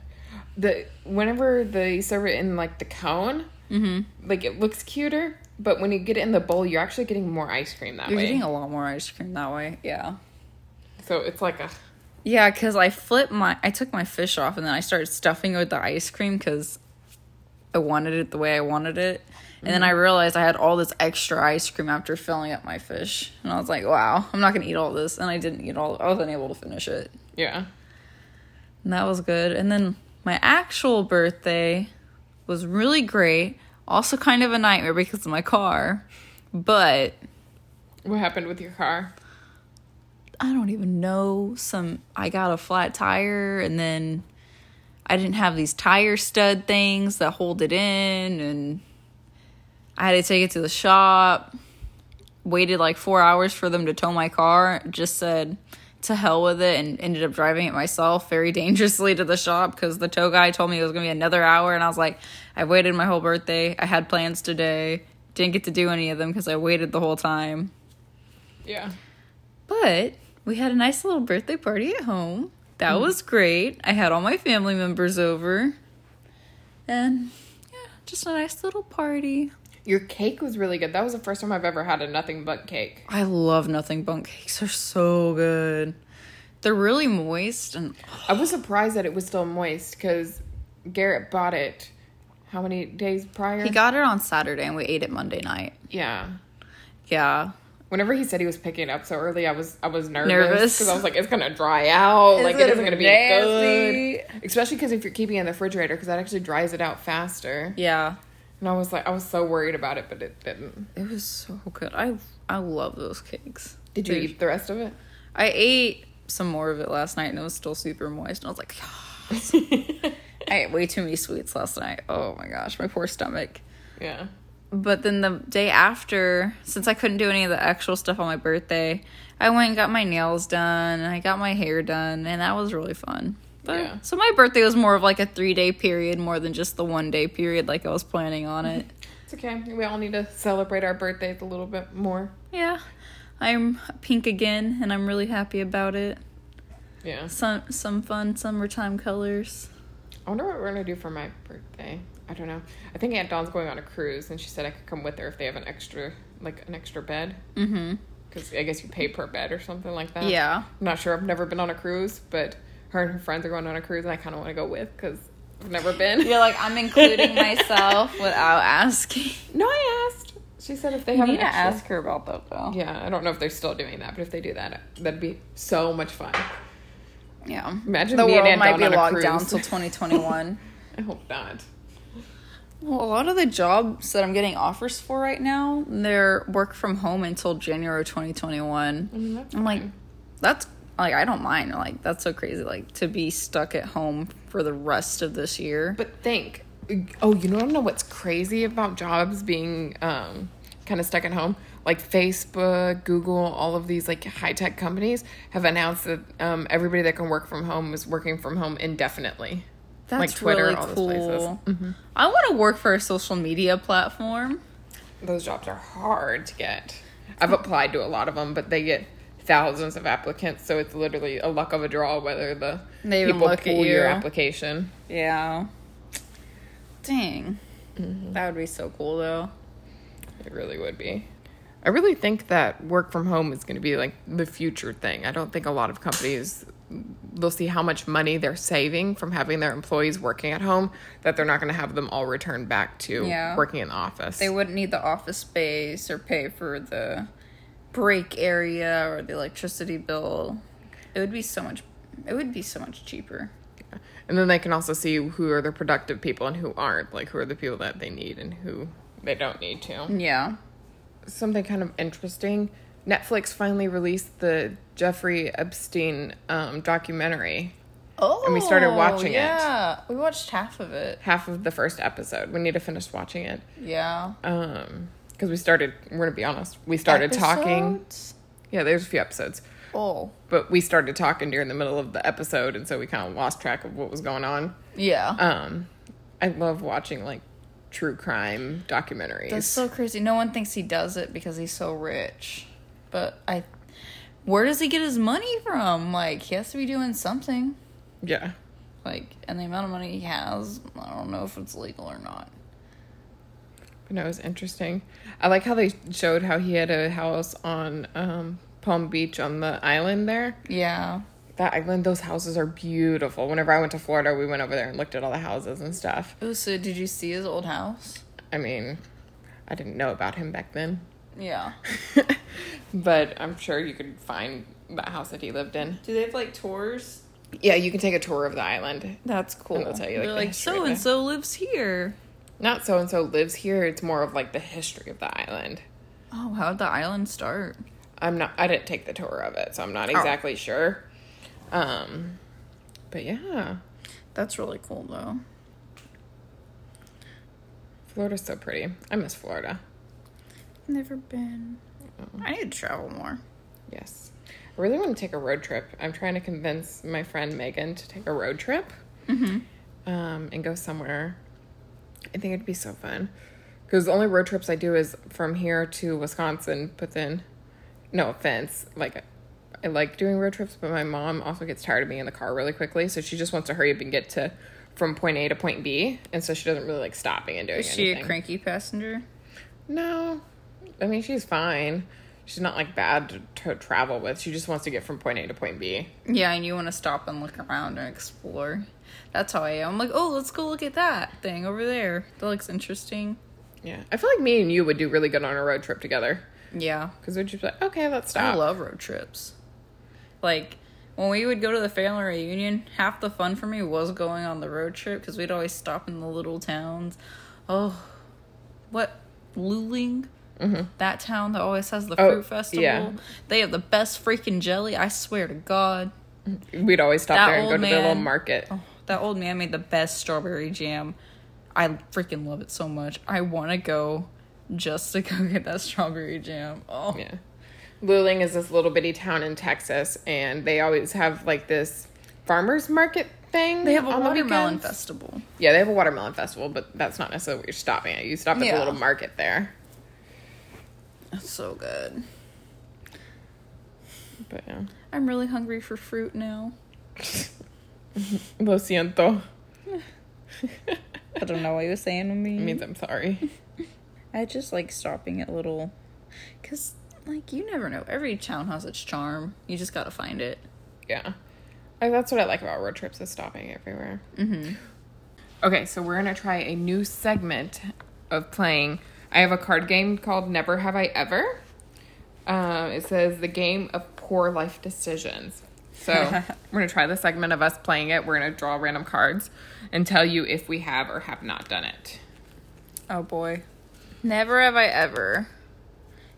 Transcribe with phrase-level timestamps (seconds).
[0.57, 4.01] The whenever they serve it in like the cone, mm-hmm.
[4.27, 7.29] like it looks cuter, but when you get it in the bowl, you're actually getting
[7.29, 8.13] more ice cream that way.
[8.13, 8.25] You're way.
[8.27, 9.79] getting a lot more ice cream that way.
[9.83, 10.15] Yeah.
[11.05, 11.69] so it's like a
[12.25, 15.53] Yeah, because I flipped my, I took my fish off and then I started stuffing
[15.53, 16.79] it with the ice cream because
[17.73, 19.21] I wanted it the way I wanted it.
[19.61, 19.99] And then I mm-hmm.
[19.99, 23.31] realized I had all this extra ice cream after filling up my fish.
[23.43, 25.19] And I was like, wow, I'm not going to eat all this.
[25.19, 27.11] And I didn't eat all, I wasn't able to finish it.
[27.37, 27.65] yeah.
[28.83, 29.51] And that was good.
[29.51, 31.89] And then my actual birthday
[32.47, 33.59] was really great.
[33.87, 36.05] Also, kind of a nightmare because of my car.
[36.53, 37.13] But
[38.03, 39.13] What happened with your car?
[40.39, 41.53] I don't even know.
[41.57, 44.23] Some I got a flat tire and then
[45.05, 48.79] I didn't have these tire stud things that hold it in and
[49.97, 51.55] I had to take it to the shop.
[52.43, 54.81] Waited like 4 hours for them to tow my car.
[54.89, 55.57] Just said
[56.03, 59.71] to hell with it and ended up driving it myself very dangerously to the shop
[59.71, 61.87] because the tow guy told me it was going to be another hour and I
[61.87, 62.19] was like
[62.55, 63.75] I waited my whole birthday.
[63.77, 65.03] I had plans today.
[65.33, 67.71] Didn't get to do any of them because I waited the whole time.
[68.63, 68.91] Yeah.
[69.67, 70.13] But
[70.45, 72.51] we had a nice little birthday party at home.
[72.77, 73.01] That hmm.
[73.01, 73.81] was great.
[73.83, 75.75] I had all my family members over.
[76.87, 77.31] And
[77.71, 79.51] yeah, just a nice little party.
[79.85, 80.93] Your cake was really good.
[80.93, 83.03] That was the first time I've ever had a Nothing Bundt cake.
[83.09, 84.59] I love Nothing Bundt cakes.
[84.59, 85.95] They're so good.
[86.61, 87.95] They're really moist and
[88.27, 90.41] I was surprised that it was still moist because
[90.91, 91.91] Garrett bought it.
[92.49, 93.63] How many days prior?
[93.63, 95.73] he got it on Saturday and we ate it Monday night.
[95.89, 96.27] yeah.
[97.07, 97.51] Yeah.
[97.95, 100.73] Whenever he said he was picking up so early, I was I was nervous Nervous.
[100.77, 104.17] because I was like, it's gonna dry out, It's like it isn't gonna be nasty.
[104.17, 104.43] good.
[104.45, 106.99] Especially because if you're keeping it in the refrigerator, because that actually dries it out
[106.99, 107.73] faster.
[107.77, 108.15] Yeah.
[108.59, 110.87] And I was like, I was so worried about it, but it didn't.
[110.97, 111.93] It was so good.
[111.93, 112.15] I
[112.49, 113.77] I love those cakes.
[113.93, 114.91] Did you They're- eat the rest of it?
[115.33, 118.43] I ate some more of it last night and it was still super moist.
[118.43, 118.75] And I was like,
[120.49, 122.01] I ate way too many sweets last night.
[122.09, 123.61] Oh my gosh, my poor stomach.
[124.01, 124.27] yeah.
[124.81, 128.25] But then the day after, since I couldn't do any of the actual stuff on
[128.25, 129.03] my birthday,
[129.39, 132.55] I went and got my nails done and I got my hair done, and that
[132.55, 133.35] was really fun.
[133.63, 133.97] But, Yeah.
[134.01, 136.85] So my birthday was more of like a three day period more than just the
[136.85, 138.85] one day period like I was planning on it.
[139.23, 139.63] It's okay.
[139.73, 142.29] We all need to celebrate our birthdays a little bit more.
[142.53, 142.77] yeah,
[143.41, 146.19] I'm pink again, and I'm really happy about it.
[147.03, 147.25] Yeah.
[147.25, 149.69] Some some fun summertime colors.
[150.27, 152.01] I wonder what we're gonna do for my birthday.
[152.27, 152.61] I don't know.
[152.93, 155.19] I think Aunt Dawn's going on a cruise, and she said I could come with
[155.19, 157.35] her if they have an extra, like an extra bed.
[157.55, 157.95] Mm-hmm.
[158.29, 160.25] Because I guess you pay per bed or something like that.
[160.25, 160.63] Yeah.
[160.79, 161.13] I'm not sure.
[161.15, 162.55] I've never been on a cruise, but
[162.89, 164.53] her and her friends are going on a cruise, and I kind of want to
[164.55, 165.19] go with because
[165.61, 166.21] I've never been.
[166.25, 169.31] You're like I'm including myself without asking.
[169.53, 170.33] No, I asked.
[170.59, 171.61] She said if they You have need an to extra.
[171.63, 172.71] ask her about that though.
[172.73, 175.19] Yeah, I don't know if they're still doing that, but if they do that, that'd
[175.19, 176.33] be so much fun.
[177.45, 177.69] Yeah.
[177.85, 179.23] Imagine the world might be locked cruise.
[179.23, 180.57] down until 2021.
[180.97, 181.63] I hope not.
[182.81, 186.73] Well, a lot of the jobs that I'm getting offers for right now, they're work
[186.73, 189.09] from home until January 2021.
[189.13, 189.81] Mm, that's I'm like,
[190.39, 190.67] that's
[190.97, 191.71] like I don't mind.
[191.71, 192.63] Like that's so crazy.
[192.63, 195.95] Like to be stuck at home for the rest of this year.
[195.97, 196.63] But think,
[197.21, 200.49] oh, you don't know what's crazy about jobs being um,
[200.85, 201.55] kind of stuck at home?
[201.85, 207.03] Like Facebook, Google, all of these like high tech companies have announced that um, everybody
[207.03, 209.63] that can work from home is working from home indefinitely.
[210.07, 211.43] That's like Twitter, really all those places.
[211.43, 211.93] cool.
[212.15, 214.61] I want to work for a social media platform.
[215.21, 217.01] Those jobs are hard to get.
[217.39, 219.05] I've applied to a lot of them, but they get
[219.39, 223.35] thousands of applicants, so it's literally a luck of a draw whether the They even
[223.35, 224.91] people look at pull your application.
[225.09, 225.67] Yeah.
[227.03, 227.59] Dang.
[227.97, 228.33] Mm-hmm.
[228.33, 229.49] That would be so cool though.
[230.45, 231.27] It really would be.
[231.83, 235.25] I really think that work from home is going to be like the future thing.
[235.25, 236.65] I don't think a lot of companies
[237.33, 240.91] they'll see how much money they're saving from having their employees working at home
[241.23, 243.55] that they're not going to have them all return back to Yeah.
[243.55, 244.37] working in the office.
[244.37, 247.27] They wouldn't need the office space or pay for the
[247.91, 250.61] break area or the electricity bill.
[251.15, 251.83] It would be so much
[252.25, 253.49] it would be so much cheaper.
[254.29, 257.29] and then they can also see who are the productive people and who aren't, like
[257.29, 258.87] who are the people that they need and who
[259.23, 260.07] they don't need to.
[260.09, 260.55] Yeah.
[261.27, 262.69] Something kind of interesting.
[263.07, 267.73] Netflix finally released the Jeffrey Epstein um, documentary.
[268.17, 268.43] Oh.
[268.45, 269.37] And we started watching it.
[269.37, 269.99] Yeah.
[270.07, 271.19] We watched half of it.
[271.21, 272.51] Half of the first episode.
[272.53, 273.61] We need to finish watching it.
[273.79, 274.33] Yeah.
[274.43, 278.05] um because we started we're gonna be honest we started talking
[278.71, 279.61] yeah there's a few episodes
[279.93, 280.31] Oh.
[280.47, 283.35] but we started talking during the middle of the episode and so we kind of
[283.35, 285.31] lost track of what was going on Yeah.
[285.31, 285.87] um
[286.41, 287.41] i love watching like
[287.91, 290.21] true crime documentaries That's so crazy.
[290.21, 292.65] No one thinks he does it because he's so rich.
[293.11, 293.63] But I
[294.45, 296.11] where does he get his money from?
[296.13, 297.75] Like he has to be doing something.
[298.23, 298.51] yeah
[299.03, 302.19] Like and the amount of money he has, I don't know if it's legal or
[302.19, 302.49] not.
[304.05, 305.01] but no, it was interesting
[305.41, 309.59] i like how they showed how he had a house on um palm beach on
[309.61, 311.21] the island there Yeah.
[311.55, 314.87] that island those houses are beautiful whenever i went to florida we went over there
[314.89, 317.65] and looked at all the houses and stuff Oh, so did you see his old
[317.65, 318.19] house?
[318.53, 318.99] i mean
[319.67, 321.01] i didn't know about him back then
[321.37, 321.73] Yeah.
[322.93, 325.99] but I'm sure you could find that house that he lived in.
[326.03, 327.21] Do they have like tours?
[327.61, 329.17] Yeah, you can take a tour of the island.
[329.25, 329.77] That's cool.
[329.83, 332.15] they'll tell you, like, They're like so and so lives here.
[332.59, 333.83] Not so and so lives here.
[333.83, 335.81] It's more of like the history of the island.
[336.33, 337.77] Oh, how'd the island start?
[338.19, 338.51] I'm not.
[338.57, 340.17] I didn't take the tour of it, so I'm not Oh.
[340.17, 341.03] exactly sure.
[341.71, 342.39] Um,
[343.11, 343.77] but yeah,
[344.33, 345.37] That's really cool though.
[348.07, 348.93] Florida's so pretty.
[349.11, 349.79] I miss Florida.
[350.87, 351.77] Never been.
[352.43, 353.39] I need to travel more.
[353.91, 355.89] Yes, I really want to take a road trip.
[355.99, 358.91] I'm trying to convince my friend Megan to take a road trip.
[359.27, 359.57] Mm-hmm.
[360.07, 361.35] um, and go somewhere.
[362.27, 363.29] I think it'd be so fun.
[363.85, 367.43] Because the only road trips I do is from here to Wisconsin, but then,
[368.11, 369.23] no offense, like,
[369.83, 372.31] I like doing road trips, but my mom also gets tired of being in the
[372.31, 374.51] car really quickly, so she just wants to hurry up and get to
[374.95, 377.79] from point A to point B, and so she doesn't really like stopping and doing
[377.79, 378.23] Is she anything.
[378.23, 379.23] a cranky passenger?
[379.87, 380.41] No,
[381.01, 382.07] I mean she's fine.
[382.45, 384.39] She's not like bad to, to travel with.
[384.39, 386.07] She just wants to get from point A to point B.
[386.27, 388.85] Yeah, and you want to stop and look around and explore.
[389.31, 389.93] That's how I am.
[389.93, 392.25] I'm like, oh, let's go look at that thing over there.
[392.37, 393.37] That looks interesting.
[393.83, 396.01] Yeah, I feel like me and you would do really good on a road trip
[396.01, 396.43] together.
[396.73, 397.09] Yeah.
[397.19, 398.53] Because we'd just be like, okay, let's stop.
[398.53, 399.53] I love road trips.
[400.41, 400.77] Like,
[401.15, 404.45] when we would go to the family reunion, half the fun for me was going
[404.45, 407.17] on the road trip because we'd always stop in the little towns.
[407.67, 408.03] Oh,
[408.91, 409.19] what?
[409.55, 410.27] Luling?
[410.59, 412.25] That town that always has the Mm-hmm.
[412.25, 412.83] Oh, fruit festival.
[412.83, 413.11] yeah.
[413.49, 414.95] They have the best freaking jelly.
[414.95, 416.11] I swear to God.
[416.73, 418.67] We'd always stop That there and go to the little market.
[418.71, 421.15] Oh, that old man made the best strawberry jam.
[421.75, 423.19] I freaking love it so much.
[423.27, 424.27] I want to go
[424.75, 426.83] just to go get that strawberry jam.
[426.87, 427.35] Oh, Yeah.
[428.03, 432.07] Luling is this little bitty town in Texas, and they always have like this
[432.45, 433.83] farmers market thing.
[433.85, 435.41] they have a watermelon festival.
[435.59, 438.25] Yeah, they have a watermelon festival, but that's not necessarily what you're stopping at.
[438.25, 438.73] You stop at Yeah.
[438.73, 439.73] the little market there.
[441.35, 442.23] That's so good.
[444.49, 444.81] But yeah.
[445.11, 446.73] I'm really hungry for fruit now.
[448.59, 449.41] Lo siento.
[451.41, 452.57] I don't know what you were saying to me.
[452.57, 453.51] It means I'm sorry.
[454.33, 455.91] I just like stopping at little,
[456.63, 456.93] cause
[457.25, 458.03] like you never know.
[458.07, 459.55] Every town has its charm.
[459.67, 460.57] You just gotta find it.
[461.09, 461.33] Yeah.
[462.01, 464.21] I, that's what I like about road trips is stopping everywhere.
[464.37, 464.73] Mm-hmm.
[465.63, 467.81] Okay, so we're gonna try a new segment
[468.31, 468.99] of playing.
[469.35, 471.59] I have a card game called Never Have I Ever.
[472.47, 475.61] Um, it says the game of poor life decisions.
[475.91, 476.13] So
[476.71, 478.25] we're gonna try the segment of us playing it.
[478.25, 479.49] We're gonna draw random cards
[479.91, 482.21] and tell you if we have or have not done it.
[483.09, 483.63] Oh boy.
[484.23, 485.49] Never have I ever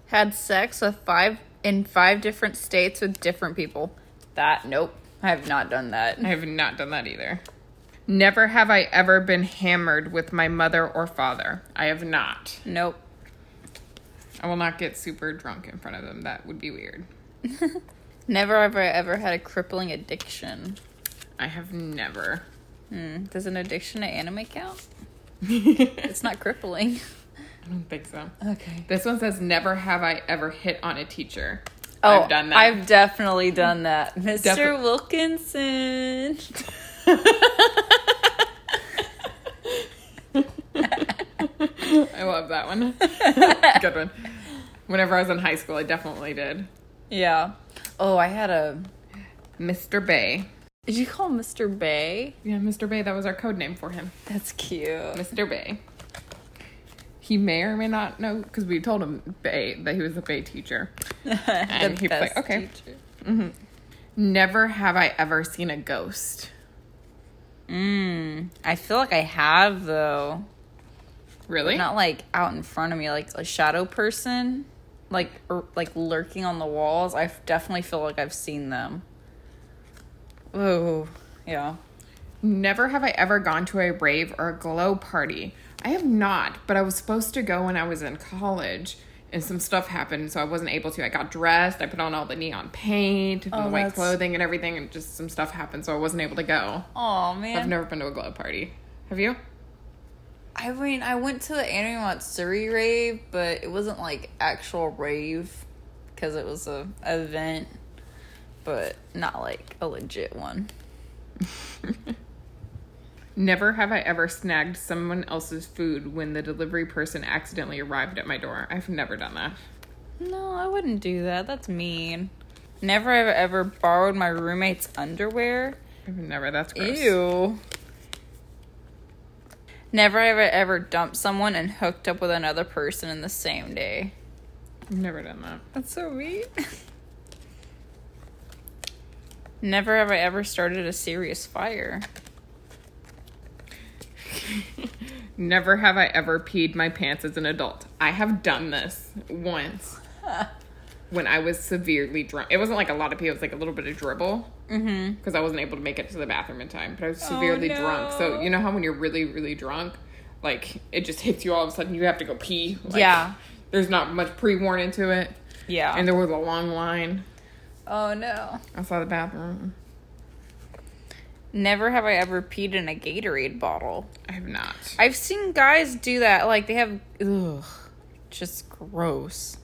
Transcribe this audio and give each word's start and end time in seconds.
had 0.07 0.33
sex 0.33 0.81
with 0.81 0.95
five 1.05 1.37
in 1.63 1.83
five 1.83 2.19
different 2.19 2.57
states 2.57 3.01
with 3.01 3.19
different 3.19 3.55
people. 3.55 3.95
That 4.33 4.67
nope. 4.67 4.95
I 5.21 5.29
have 5.29 5.47
not 5.47 5.69
done 5.69 5.91
that. 5.91 6.17
I 6.17 6.29
have 6.29 6.45
not 6.45 6.77
done 6.79 6.89
that 6.89 7.05
either. 7.05 7.41
Never 8.07 8.47
have 8.47 8.69
I 8.69 8.83
ever 8.83 9.19
been 9.19 9.43
hammered 9.43 10.13
with 10.13 10.31
my 10.31 10.47
mother 10.47 10.87
or 10.87 11.05
father. 11.07 11.61
I 11.75 11.85
have 11.85 12.03
not. 12.05 12.59
Nope. 12.63 12.95
I 14.41 14.47
will 14.47 14.55
not 14.55 14.77
get 14.77 14.97
super 14.97 15.33
drunk 15.33 15.67
in 15.67 15.77
front 15.77 15.97
of 15.97 16.03
them. 16.03 16.21
That 16.21 16.45
would 16.45 16.59
be 16.59 16.71
weird. 16.71 17.05
Never 18.27 18.61
have 18.61 18.75
I 18.75 18.85
ever 18.85 19.17
had 19.17 19.33
a 19.33 19.39
crippling 19.39 19.91
addiction. 19.91 20.77
I 21.39 21.47
have 21.47 21.71
never. 21.71 22.43
Hmm. 22.89 23.25
Does 23.25 23.45
an 23.45 23.55
addiction 23.57 24.01
to 24.01 24.07
anime 24.07 24.45
count? 24.45 24.85
It's 25.41 26.23
not 26.23 26.39
crippling. 26.39 26.99
I 27.65 27.69
don't 27.69 27.87
think 27.89 28.07
so. 28.07 28.29
Okay. 28.45 28.85
This 28.87 29.05
one 29.05 29.19
says, 29.19 29.39
Never 29.39 29.75
have 29.75 30.01
I 30.01 30.23
ever 30.27 30.49
hit 30.49 30.79
on 30.81 30.97
a 30.97 31.05
teacher. 31.05 31.61
Oh, 32.03 32.21
I've 32.23 32.29
done 32.29 32.49
that. 32.49 32.57
I've 32.57 32.87
definitely 32.87 33.51
done 33.51 33.83
that. 33.83 34.15
Mr. 34.15 34.43
Defi- 34.43 34.81
Wilkinson. 34.81 36.37
I 42.13 42.23
love 42.23 42.49
that 42.49 42.67
one. 42.67 42.93
Good 43.81 43.95
one. 43.95 44.11
Whenever 44.87 45.15
I 45.15 45.21
was 45.21 45.29
in 45.29 45.37
high 45.37 45.55
school, 45.55 45.77
I 45.77 45.83
definitely 45.83 46.33
did. 46.33 46.67
Yeah. 47.09 47.51
Oh, 47.99 48.17
I 48.17 48.27
had 48.27 48.49
a. 48.49 48.81
Mr. 49.59 50.05
Bay. 50.05 50.45
Did 50.85 50.97
you 50.97 51.05
call 51.05 51.27
him 51.27 51.39
Mr. 51.39 51.77
Bay? 51.77 52.35
Yeah, 52.43 52.57
Mr. 52.57 52.87
Bay, 52.87 53.01
that 53.01 53.13
was 53.13 53.25
our 53.25 53.33
code 53.33 53.57
name 53.57 53.75
for 53.75 53.89
him. 53.89 54.11
That's 54.25 54.51
cute. 54.53 54.89
Mr. 54.89 55.49
Bay. 55.49 55.79
He 57.19 57.37
may 57.37 57.63
or 57.63 57.75
may 57.75 57.87
not 57.87 58.19
know 58.19 58.41
because 58.41 58.65
we 58.65 58.79
told 58.79 59.01
him 59.01 59.35
Bay 59.43 59.75
that 59.83 59.95
he 59.95 60.01
was 60.01 60.15
a 60.15 60.21
Bay 60.21 60.41
teacher. 60.41 60.91
And 61.25 61.99
he 61.99 62.07
was 62.07 62.21
like, 62.21 62.37
okay. 62.37 62.67
teacher. 62.67 62.97
Mm-hmm. 63.25 63.49
Never 64.15 64.67
have 64.67 64.95
I 64.95 65.13
ever 65.17 65.43
seen 65.43 65.69
a 65.69 65.77
ghost. 65.77 66.51
Mm, 67.69 68.49
I 68.63 68.75
feel 68.75 68.97
like 68.97 69.13
I 69.13 69.21
have 69.21 69.85
though. 69.85 70.43
Really? 71.47 71.77
Not 71.77 71.95
like 71.95 72.23
out 72.33 72.53
in 72.53 72.63
front 72.63 72.93
of 72.93 72.99
me, 72.99 73.09
like 73.09 73.29
a 73.35 73.43
shadow 73.43 73.85
person, 73.85 74.65
like 75.09 75.31
or, 75.49 75.65
like 75.75 75.95
lurking 75.95 76.45
on 76.45 76.59
the 76.59 76.65
walls. 76.65 77.15
I 77.15 77.31
definitely 77.45 77.81
feel 77.81 78.01
like 78.01 78.19
I've 78.19 78.33
seen 78.33 78.69
them. 78.69 79.03
Oh, 80.53 81.07
yeah. 81.45 81.75
Never 82.41 82.89
have 82.89 83.03
I 83.03 83.09
ever 83.09 83.39
gone 83.39 83.65
to 83.67 83.79
a 83.79 83.91
rave 83.91 84.33
or 84.37 84.49
a 84.49 84.57
glow 84.57 84.95
party. 84.95 85.53
I 85.83 85.89
have 85.89 86.05
not, 86.05 86.57
but 86.67 86.77
I 86.77 86.81
was 86.81 86.95
supposed 86.95 87.33
to 87.35 87.41
go 87.41 87.65
when 87.65 87.77
I 87.77 87.87
was 87.87 88.01
in 88.01 88.17
college 88.17 88.97
and 89.33 89.43
some 89.43 89.59
stuff 89.59 89.87
happened, 89.87 90.31
so 90.31 90.39
I 90.39 90.45
wasn't 90.45 90.69
able 90.71 90.91
to. 90.91 91.03
I 91.05 91.09
got 91.09 91.31
dressed, 91.31 91.81
I 91.81 91.85
put 91.85 91.99
on 91.99 92.13
all 92.13 92.25
the 92.25 92.35
neon 92.35 92.69
paint 92.69 93.45
and 93.45 93.53
Oh, 93.55 93.63
the 93.63 93.69
white 93.69 93.79
that's- 93.83 93.95
clothing 93.95 94.33
and 94.35 94.41
everything, 94.41 94.77
and 94.77 94.89
just 94.91 95.15
some 95.17 95.29
stuff 95.29 95.51
happened, 95.51 95.85
so 95.85 95.93
I 95.93 95.97
wasn't 95.97 96.21
able 96.21 96.35
to 96.37 96.43
go. 96.43 96.83
Oh 96.95 97.33
man, 97.35 97.57
I've 97.57 97.67
never 97.67 97.83
been 97.85 97.99
to 97.99 98.07
a 98.07 98.11
glow 98.11 98.31
party. 98.31 98.73
Have 99.09 99.19
you? 99.19 99.35
I 100.55 100.71
mean, 100.71 101.03
I 101.03 101.15
went 101.15 101.43
to 101.43 101.53
the 101.53 101.63
Anime 101.63 102.01
Matsuri 102.01 102.69
rave, 102.69 103.19
but 103.31 103.63
it 103.63 103.71
wasn't 103.71 103.99
like 103.99 104.31
actual 104.39 104.89
rave 104.89 105.65
because 106.15 106.35
it 106.35 106.45
was 106.45 106.65
a 106.67 106.87
event, 107.05 107.67
but 108.63 108.95
not 109.13 109.39
like 109.41 109.75
a 109.81 109.87
legit 109.87 110.35
one. 110.35 110.69
Never 113.39 113.73
have 113.73 113.91
I 113.91 113.99
ever 113.99 114.27
snagged 114.27 114.77
someone 114.77 115.23
else's 115.25 115.67
food 115.67 116.15
when 116.15 116.33
the 116.33 116.41
delivery 116.41 116.87
person 116.87 117.23
accidentally 117.23 117.79
arrived 117.79 118.17
at 118.17 118.25
my 118.25 118.35
door. 118.35 118.67
I've 118.71 118.89
never 118.89 119.15
done 119.15 119.35
that. 119.35 119.53
No, 120.19 120.53
I 120.53 120.65
wouldn't 120.65 121.01
do 121.01 121.21
that. 121.21 121.45
That's 121.45 121.69
mean. 121.69 122.31
Never 122.81 123.13
have 123.13 123.27
I 123.27 123.33
ever 123.33 123.63
borrowed 123.63 124.15
my 124.15 124.29
roommate's 124.29 124.89
underwear. 124.97 125.77
I've 126.07 126.17
never. 126.17 126.49
That's 126.49 126.73
gross. 126.73 126.99
Ew. 126.99 127.59
Never 129.91 130.19
have 130.19 130.37
I 130.37 130.45
ever 130.45 130.79
dumped 130.79 131.15
someone 131.15 131.53
and 131.53 131.69
hooked 131.69 132.07
up 132.07 132.19
with 132.19 132.31
another 132.31 132.63
person 132.63 133.07
in 133.07 133.21
the 133.21 133.29
same 133.29 133.75
day. 133.75 134.13
I've 134.89 134.97
never 134.97 135.21
done 135.21 135.43
that. 135.43 135.59
That's 135.73 135.93
so 135.93 136.09
mean. 136.09 136.45
Never 139.61 139.95
have 139.95 140.09
I 140.09 140.17
ever 140.17 140.43
started 140.43 140.87
a 140.87 140.93
serious 140.93 141.45
fire. 141.45 142.01
Never 145.37 145.77
have 145.77 145.97
I 145.97 146.05
ever 146.07 146.39
peed 146.39 146.73
my 146.75 146.89
pants 146.89 147.23
as 147.25 147.37
an 147.37 147.45
adult. 147.45 147.85
I 148.01 148.11
have 148.11 148.41
done 148.41 148.71
this 148.71 149.11
once 149.29 149.99
when 151.11 151.27
I 151.27 151.39
was 151.39 151.59
severely 151.59 152.23
drunk. 152.23 152.47
It 152.51 152.57
wasn't 152.57 152.77
like 152.77 152.89
a 152.89 152.93
lot 152.93 153.13
of 153.13 153.19
pee, 153.19 153.27
it 153.27 153.31
was 153.31 153.41
like 153.41 153.53
a 153.53 153.57
little 153.57 153.73
bit 153.73 153.87
of 153.87 153.97
dribble 153.97 154.51
Mm-hmm. 154.69 155.13
because 155.13 155.33
I 155.33 155.39
wasn't 155.39 155.61
able 155.61 155.77
to 155.77 155.83
make 155.83 155.97
it 155.97 156.09
to 156.09 156.17
the 156.17 156.25
bathroom 156.25 156.59
in 156.59 156.67
time. 156.67 156.97
But 156.99 157.05
I 157.05 157.07
was 157.09 157.23
Oh, 157.23 157.27
severely 157.27 157.69
drunk. 157.69 158.11
So, 158.17 158.41
you 158.41 158.49
know 158.49 158.59
how 158.59 158.69
when 158.71 158.83
you're 158.83 158.91
really, 158.91 159.23
really 159.23 159.55
drunk, 159.55 159.93
like 160.43 160.81
it 160.91 161.05
just 161.05 161.21
hits 161.21 161.45
you 161.45 161.53
all 161.53 161.63
of 161.63 161.69
a 161.69 161.71
sudden, 161.71 161.95
you 161.95 162.03
have 162.03 162.17
to 162.17 162.25
go 162.25 162.35
pee? 162.35 162.77
Like, 162.83 162.99
Yeah. 162.99 163.33
There's 163.71 163.89
not 163.89 164.13
much 164.13 164.35
pre 164.37 164.57
warn 164.57 164.81
into 164.81 165.09
it. 165.09 165.31
Yeah. 165.67 165.93
And 165.95 166.05
there 166.07 166.15
was 166.15 166.29
a 166.29 166.35
long 166.35 166.69
line 166.69 167.23
oh 167.85 168.13
no. 168.13 168.59
outside 168.75 168.99
the 168.99 169.05
bathroom. 169.05 169.73
Never 171.53 171.91
have 171.91 172.05
I 172.05 172.13
ever 172.13 172.41
peed 172.41 172.73
in 172.73 172.89
a 172.89 172.95
Gatorade 172.95 173.59
bottle. 173.59 174.07
I 174.27 174.33
have 174.33 174.47
not. 174.47 174.95
I've 174.99 175.15
seen 175.15 175.53
guys 175.53 175.95
do 175.95 176.19
that. 176.19 176.47
Like 176.47 176.67
they 176.67 176.75
have, 176.75 176.99
ugh, 177.21 177.63
just 178.29 178.69
gross. 178.69 179.57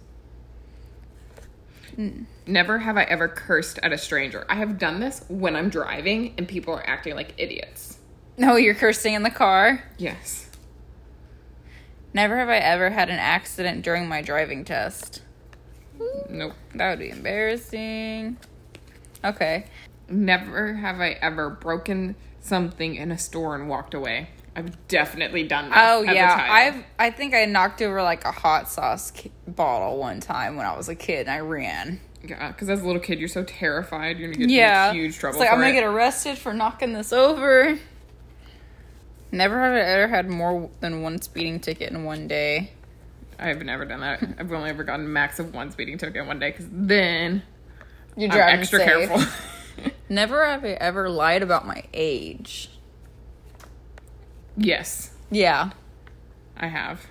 Never 2.48 2.80
have 2.80 2.98
I 2.98 3.04
ever 3.04 3.28
cursed 3.28 3.78
at 3.84 3.94
a 3.94 3.98
stranger. 3.98 4.46
I 4.50 4.56
have 4.56 4.80
done 4.80 5.00
this 5.00 5.24
when 5.28 5.56
I'm 5.56 5.70
driving 5.70 6.34
and 6.38 6.48
people 6.48 6.74
are 6.74 6.88
acting 6.90 7.16
like 7.16 7.34
idiots. 7.38 8.00
No, 8.38 8.56
you're 8.56 8.74
cursing 8.74 9.14
in 9.14 9.22
the 9.22 9.30
car. 9.30 9.84
Yes. 9.98 10.50
Never 12.14 12.38
have 12.38 12.50
I 12.50 12.58
ever 12.58 12.90
had 12.90 13.10
an 13.10 13.20
accident 13.20 13.84
during 13.84 14.08
my 14.08 14.22
driving 14.22 14.66
test. 14.66 15.22
Nope. 16.30 16.54
That 16.74 16.90
would 16.90 17.00
be 17.00 17.10
embarrassing. 17.10 18.38
Okay. 19.24 19.68
Never 20.10 20.74
have 20.76 21.00
I 21.00 21.12
ever 21.22 21.50
broken 21.50 22.16
something 22.42 22.96
in 22.96 23.12
a 23.12 23.18
store 23.18 23.56
and 23.56 23.70
walked 23.70 23.94
away. 23.94 24.30
I've 24.56 24.88
definitely 24.88 25.44
done 25.48 25.70
that. 25.70 25.90
Oh 25.92 26.02
yeah. 26.04 26.48
I've 26.52 26.84
I 27.00 27.10
think 27.10 27.34
I 27.34 27.46
knocked 27.46 27.82
over 27.82 28.04
like 28.04 28.24
a 28.26 28.32
hot 28.32 28.70
sauce 28.70 29.10
ki- 29.12 29.32
bottle 29.48 29.98
one 29.98 30.20
time 30.20 30.56
when 30.58 30.66
I 30.66 30.78
was 30.78 30.90
a 30.90 30.96
kid 30.96 31.22
and 31.22 31.32
I 31.32 31.40
ran. 31.40 32.00
yeah, 32.24 32.50
because 32.52 32.70
as 32.70 32.82
a 32.82 32.86
little 32.86 33.02
kid, 33.02 33.18
you're 33.20 33.28
so 33.30 33.44
terrified 33.44 34.20
you're 34.20 34.28
gonna 34.32 34.46
get 34.46 34.50
Yeah, 34.52 34.90
in 34.92 34.96
huge 34.98 35.18
trouble. 35.18 35.38
It's 35.38 35.46
like 35.46 35.52
I'm 35.52 35.60
gonna 35.60 35.74
get 35.74 35.84
arrested 35.84 36.38
for 36.38 36.54
knocking 36.54 36.94
this 36.94 37.12
over. 37.12 37.80
Never 39.32 39.60
have 39.60 39.74
I 39.74 39.80
ever 39.80 40.08
had 40.08 40.30
more 40.30 40.70
than 40.82 41.02
one 41.02 41.20
speeding 41.22 41.60
ticket 41.60 41.92
in 41.92 42.04
one 42.04 42.28
day. 42.28 42.72
I've 43.40 43.64
never 43.64 43.84
done 43.86 44.02
that. 44.02 44.22
I've 44.38 44.52
only 44.54 44.70
ever 44.70 44.84
gotten 44.84 45.12
max 45.12 45.40
of 45.40 45.56
one 45.56 45.72
speeding 45.72 45.98
ticket 45.98 46.18
in 46.18 46.28
one 46.28 46.38
day 46.38 46.52
because 46.52 46.68
then 46.72 47.42
You're 48.16 48.30
I'm 48.32 48.38
driving 48.38 48.60
extra 48.60 48.80
safe. 48.80 49.10
careful. 49.10 49.24
Never 50.14 50.46
have 50.46 50.64
I 50.64 50.70
ever 50.74 51.10
lied 51.10 51.42
about 51.42 51.66
my 51.66 51.84
age. 51.92 52.70
yes, 54.56 55.10
Yeah. 55.32 55.72
I 56.56 56.68
have. 56.68 57.08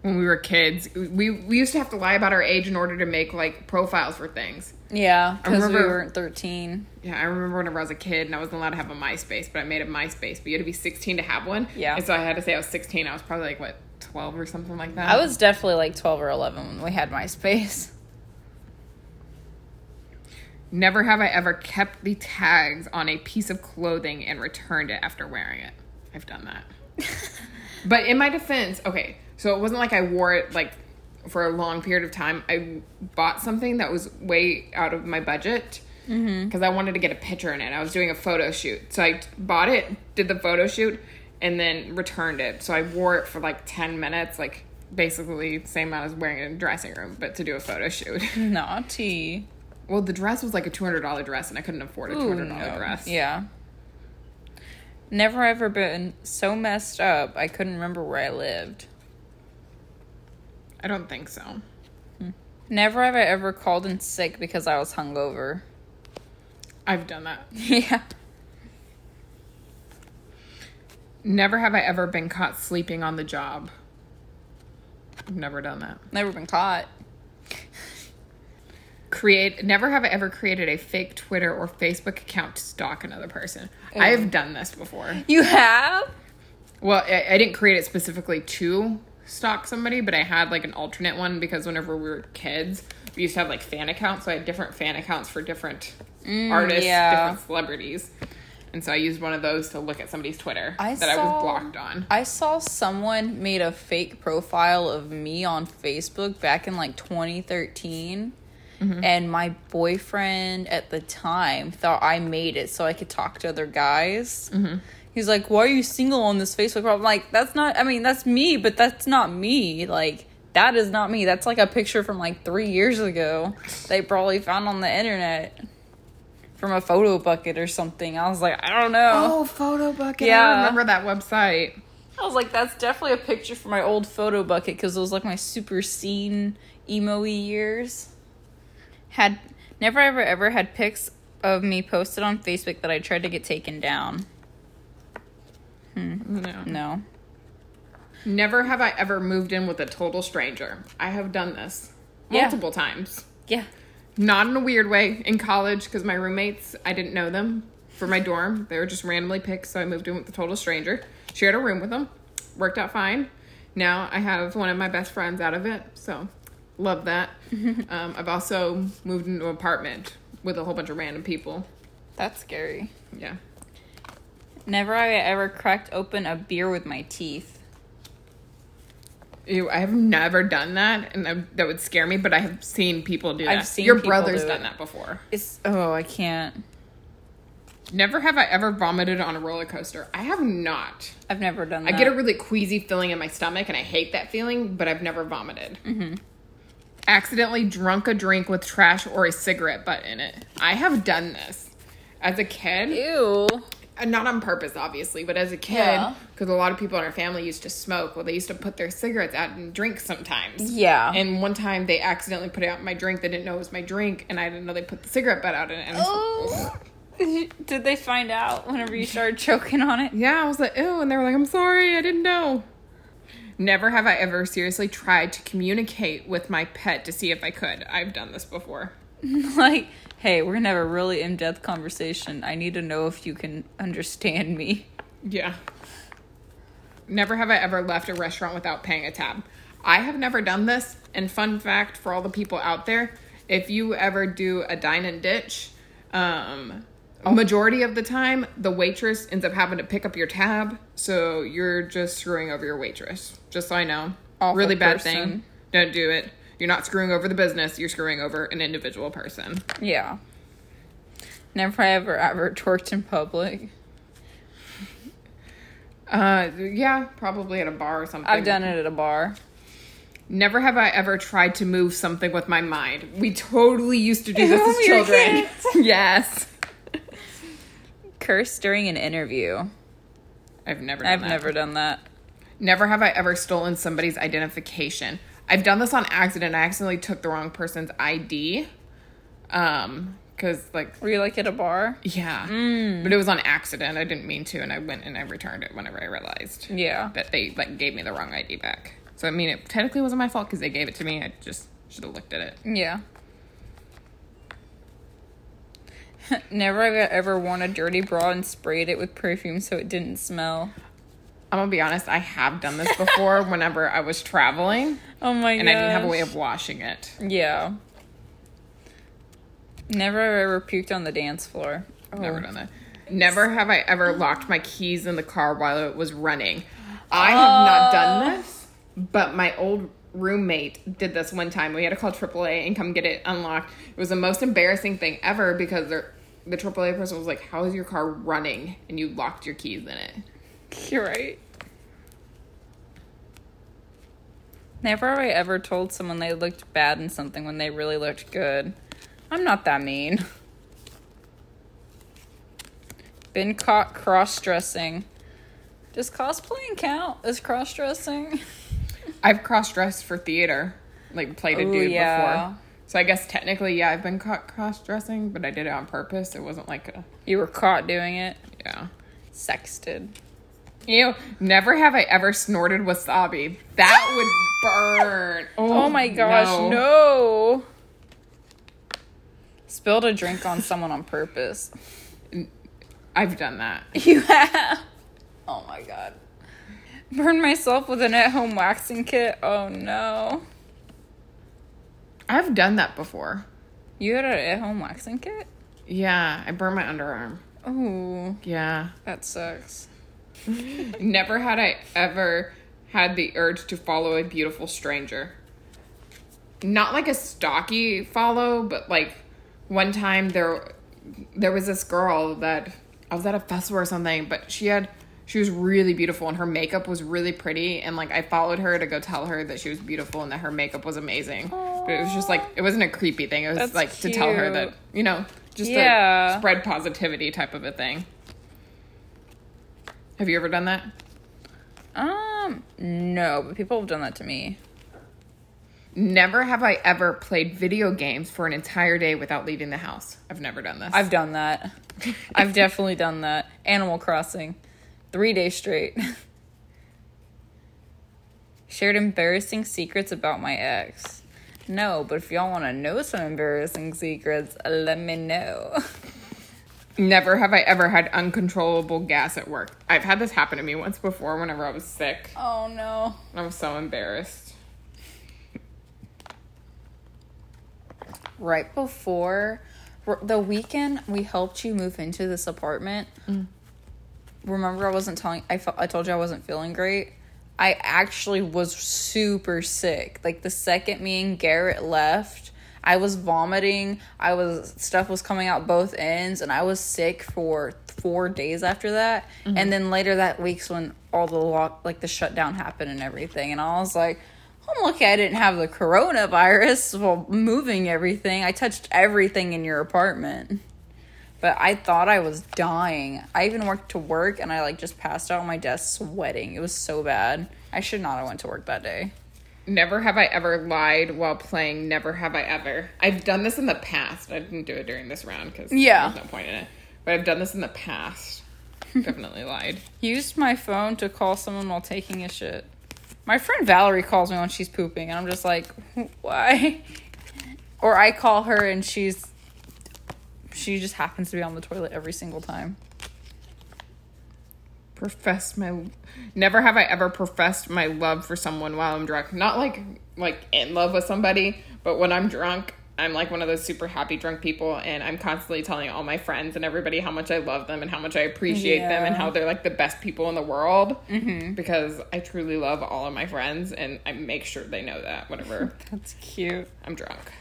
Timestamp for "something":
14.46-14.76, 33.40-33.76, 127.66-128.16, 268.06-268.28, 271.94-272.32, 347.08-347.44, 413.84-414.26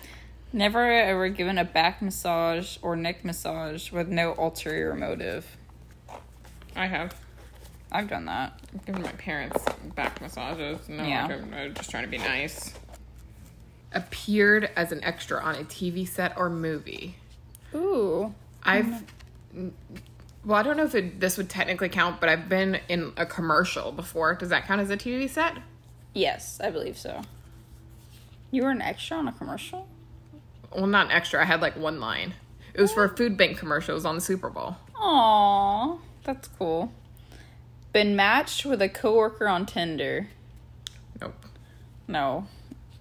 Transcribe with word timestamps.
Never 0.56 0.92
ever 0.92 1.30
given 1.30 1.58
a 1.58 1.66
back 1.66 2.02
massage 2.02 2.78
or 2.84 2.96
neck 2.96 3.26
massage 3.26 3.92
with 3.92 4.08
no 4.08 4.36
ulterior 4.38 4.94
motive. 4.94 5.58
I 6.76 6.86
have 6.86 7.16
I've 7.92 8.08
done 8.08 8.26
that. 8.26 8.60
I've 8.74 8.86
given 8.86 9.02
my 9.02 9.12
parents 9.14 9.64
back 9.96 10.22
massages. 10.22 10.88
No, 10.90 11.04
Yeah. 11.04 11.26
like, 11.28 11.42
I'm 11.42 11.54
I'm 11.54 11.74
just 11.74 11.90
trying 11.90 12.04
to 12.04 12.10
be 12.10 12.18
nice. 12.20 12.74
Appeared 13.94 14.70
as 14.76 14.92
an 14.92 15.04
extra 15.04 15.40
on 15.42 15.56
a 15.56 15.64
TV 15.64 16.08
set 16.08 16.38
or 16.38 16.50
movie. 16.50 17.16
Ooh. 17.76 18.34
I've, 18.64 19.04
well, 20.46 20.58
I 20.58 20.64
don't 20.64 20.78
know 20.78 20.86
if 20.86 20.96
it, 20.96 21.20
this 21.20 21.38
would 21.38 21.50
technically 21.50 21.90
count, 21.90 22.20
but 22.20 22.30
I've 22.30 22.48
been 22.50 22.80
in 22.90 23.14
a 23.18 23.26
commercial 23.26 23.92
before. 23.92 24.34
Does 24.36 24.50
that 24.50 24.66
count 24.66 24.82
as 24.82 24.90
a 24.90 24.98
TV 24.98 25.30
set? 25.30 25.58
Yes, 26.14 26.60
I 26.64 26.70
believe 26.72 26.98
so. 26.98 27.22
You 28.50 28.64
were 28.64 28.72
an 28.72 28.82
extra 28.82 29.18
on 29.18 29.28
a 29.28 29.32
commercial? 29.34 29.88
Well, 30.76 30.88
not 30.88 31.08
an 31.08 31.12
extra. 31.12 31.42
I 31.42 31.46
had 31.46 31.62
like 31.62 31.78
one 31.78 32.00
line. 32.00 32.34
It 32.74 32.82
was 32.82 32.92
for 32.92 33.04
a 33.04 33.16
food 33.16 33.38
bank 33.38 33.58
commercial. 33.58 33.92
It 33.92 33.96
was 33.96 34.06
on 34.06 34.16
the 34.16 34.22
Super 34.22 34.50
Bowl. 34.50 34.78
Aw, 34.96 35.98
that's 36.24 36.48
cool. 36.48 36.92
Been 37.92 38.16
matched 38.16 38.66
with 38.66 38.82
a 38.82 38.90
coworker 38.90 39.48
on 39.48 39.66
Tinder. 39.68 40.30
Nope. 41.22 41.46
No, 42.08 42.48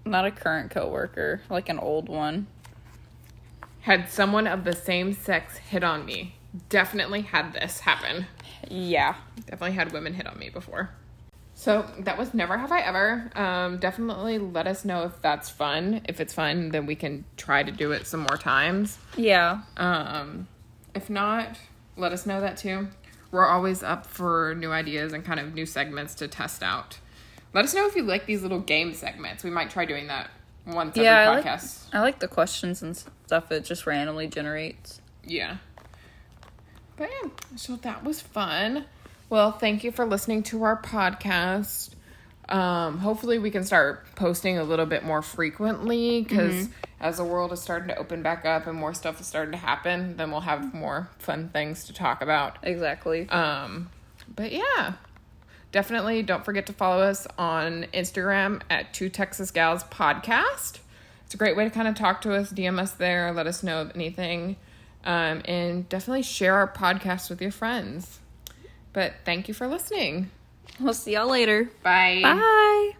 not 0.05 0.27
a 0.27 0.31
current 0.31 0.71
coworker, 0.71 1.41
like 1.49 1.69
an 1.69 1.79
old 1.79 2.09
one. 2.09 2.47
Had 3.81 4.11
someone 4.11 4.47
of 4.47 4.65
the 4.65 4.75
same 4.75 5.13
sex 5.13 5.57
hit 5.57 5.83
on 5.83 6.05
me. 6.05 6.37
Definitely 6.69 7.23
had 7.23 7.55
this 7.55 7.81
happen. 7.81 8.27
Yeah. 8.69 9.17
Definitely 9.47 9.73
had 9.73 9.93
women 9.93 10.15
hit 10.15 10.27
on 10.27 10.39
me 10.39 10.51
before. 10.51 10.91
So 11.55 11.87
that 12.01 12.19
was 12.19 12.35
never 12.35 12.59
have 12.59 12.73
I 12.73 12.81
ever. 12.81 13.31
Um, 13.35 13.79
definitely 13.79 14.39
let 14.39 14.67
us 14.67 14.85
know 14.85 15.05
if 15.05 15.21
that's 15.23 15.49
fun. 15.49 16.01
If 16.09 16.21
it's 16.21 16.35
fun, 16.35 16.71
then 16.71 16.87
we 16.87 16.95
can 16.95 17.25
try 17.37 17.63
to 17.63 17.71
do 17.71 17.93
it 17.93 18.07
some 18.07 18.21
more 18.21 18.37
times. 18.37 18.99
Yeah. 19.17 19.61
Um, 19.77 20.49
if 20.95 21.09
not, 21.09 21.59
let 21.97 22.13
us 22.13 22.27
know 22.27 22.41
that 22.41 22.57
too. 22.57 22.89
We're 23.31 23.47
always 23.47 23.83
up 23.83 24.07
for 24.07 24.55
new 24.57 24.71
ideas 24.73 25.13
and 25.13 25.25
kind 25.25 25.41
of 25.41 25.55
new 25.55 25.67
segments 25.67 26.15
to 26.17 26.29
test 26.29 26.63
out. 26.63 26.99
Let 27.55 27.65
us 27.65 27.75
know 27.75 27.87
if 27.87 27.95
you 27.95 28.03
like 28.03 28.27
these 28.27 28.43
little 28.43 28.61
game 28.61 28.95
segments. 28.95 29.45
We 29.45 29.51
might 29.51 29.71
try 29.71 29.85
doing 29.85 30.09
that 30.09 30.31
once 30.67 30.97
Yeah, 30.97 31.17
I 31.17 31.23
every 31.23 31.37
like, 31.37 31.45
podcast. 31.45 31.85
I 31.93 32.01
like 32.01 32.19
the 32.19 32.29
questions 32.29 32.83
and 32.83 32.97
stuff 32.97 33.53
it 33.53 33.65
just 33.65 33.87
randomly 33.87 34.27
generates. 34.27 35.01
Yeah. 35.25 35.59
But 36.97 37.11
yeah, 37.23 37.31
so 37.57 37.77
that 37.77 38.05
was 38.05 38.21
fun. 38.21 38.87
Well, 39.33 39.51
thank 39.51 39.83
you 39.83 39.93
for 39.93 40.05
listening 40.05 40.43
to 40.43 40.63
our 40.65 40.77
podcast. 40.83 41.95
Um, 42.51 42.99
hopefully, 42.99 43.39
we 43.39 43.51
can 43.51 43.65
start 43.65 44.05
posting 44.15 44.59
a 44.59 44.63
little 44.63 44.85
bit 44.85 45.05
more 45.05 45.23
frequently 45.23 46.21
because 46.21 46.69
as 47.01 47.17
the 47.17 47.25
world 47.25 47.51
is 47.51 47.63
starting 47.63 47.89
to 47.89 47.97
open 47.97 48.23
back 48.23 48.45
up 48.45 48.67
and 48.67 48.79
more 48.79 48.93
stuff 48.93 49.23
is 49.23 49.27
starting 49.27 49.53
to 49.53 49.57
happen, 49.57 50.19
then 50.19 50.31
we'll 50.31 50.41
have 50.41 50.75
more 50.75 51.09
fun 51.19 51.49
things 51.49 51.87
to 51.87 51.95
talk 51.95 52.21
about. 52.21 52.59
Exactly. 52.63 53.27
Um, 53.31 53.89
but 54.37 54.53
yeah, 54.53 54.97
definitely 55.71 56.23
don't 56.23 56.45
forget 56.45 56.67
to 56.67 56.75
follow 56.75 57.03
us 57.03 57.27
on 57.39 57.87
Instagram 57.95 58.61
at 58.69 58.93
Two 58.93 59.09
Texas 59.09 59.51
Gals 59.51 59.83
Podcast. 59.85 60.81
It's 61.25 61.33
a 61.33 61.39
great 61.39 61.57
way 61.57 61.65
to 61.65 61.71
kind 61.71 61.89
of 61.89 61.95
talk 61.95 62.21
to 62.21 62.35
us, 62.35 62.53
DM 62.53 62.79
us 62.79 62.93
there, 62.93 63.33
let 63.33 63.47
us 63.47 63.63
know 63.63 63.81
of 63.81 63.93
anything, 63.95 64.57
um, 65.05 65.41
and 65.47 65.89
definitely 65.89 66.23
share 66.23 66.57
our 66.57 66.69
podcast 66.69 67.31
with 67.31 67.41
your 67.41 67.51
friends. 67.51 68.19
But 68.93 69.15
thank 69.25 69.49
you 69.49 69.55
for 69.55 69.67
listening. 69.67 70.31
We'll 70.81 70.95
see 70.95 71.15
y'all 71.15 71.29
later. 71.29 71.71
Bye. 71.83 72.21
Bye. 72.23 72.93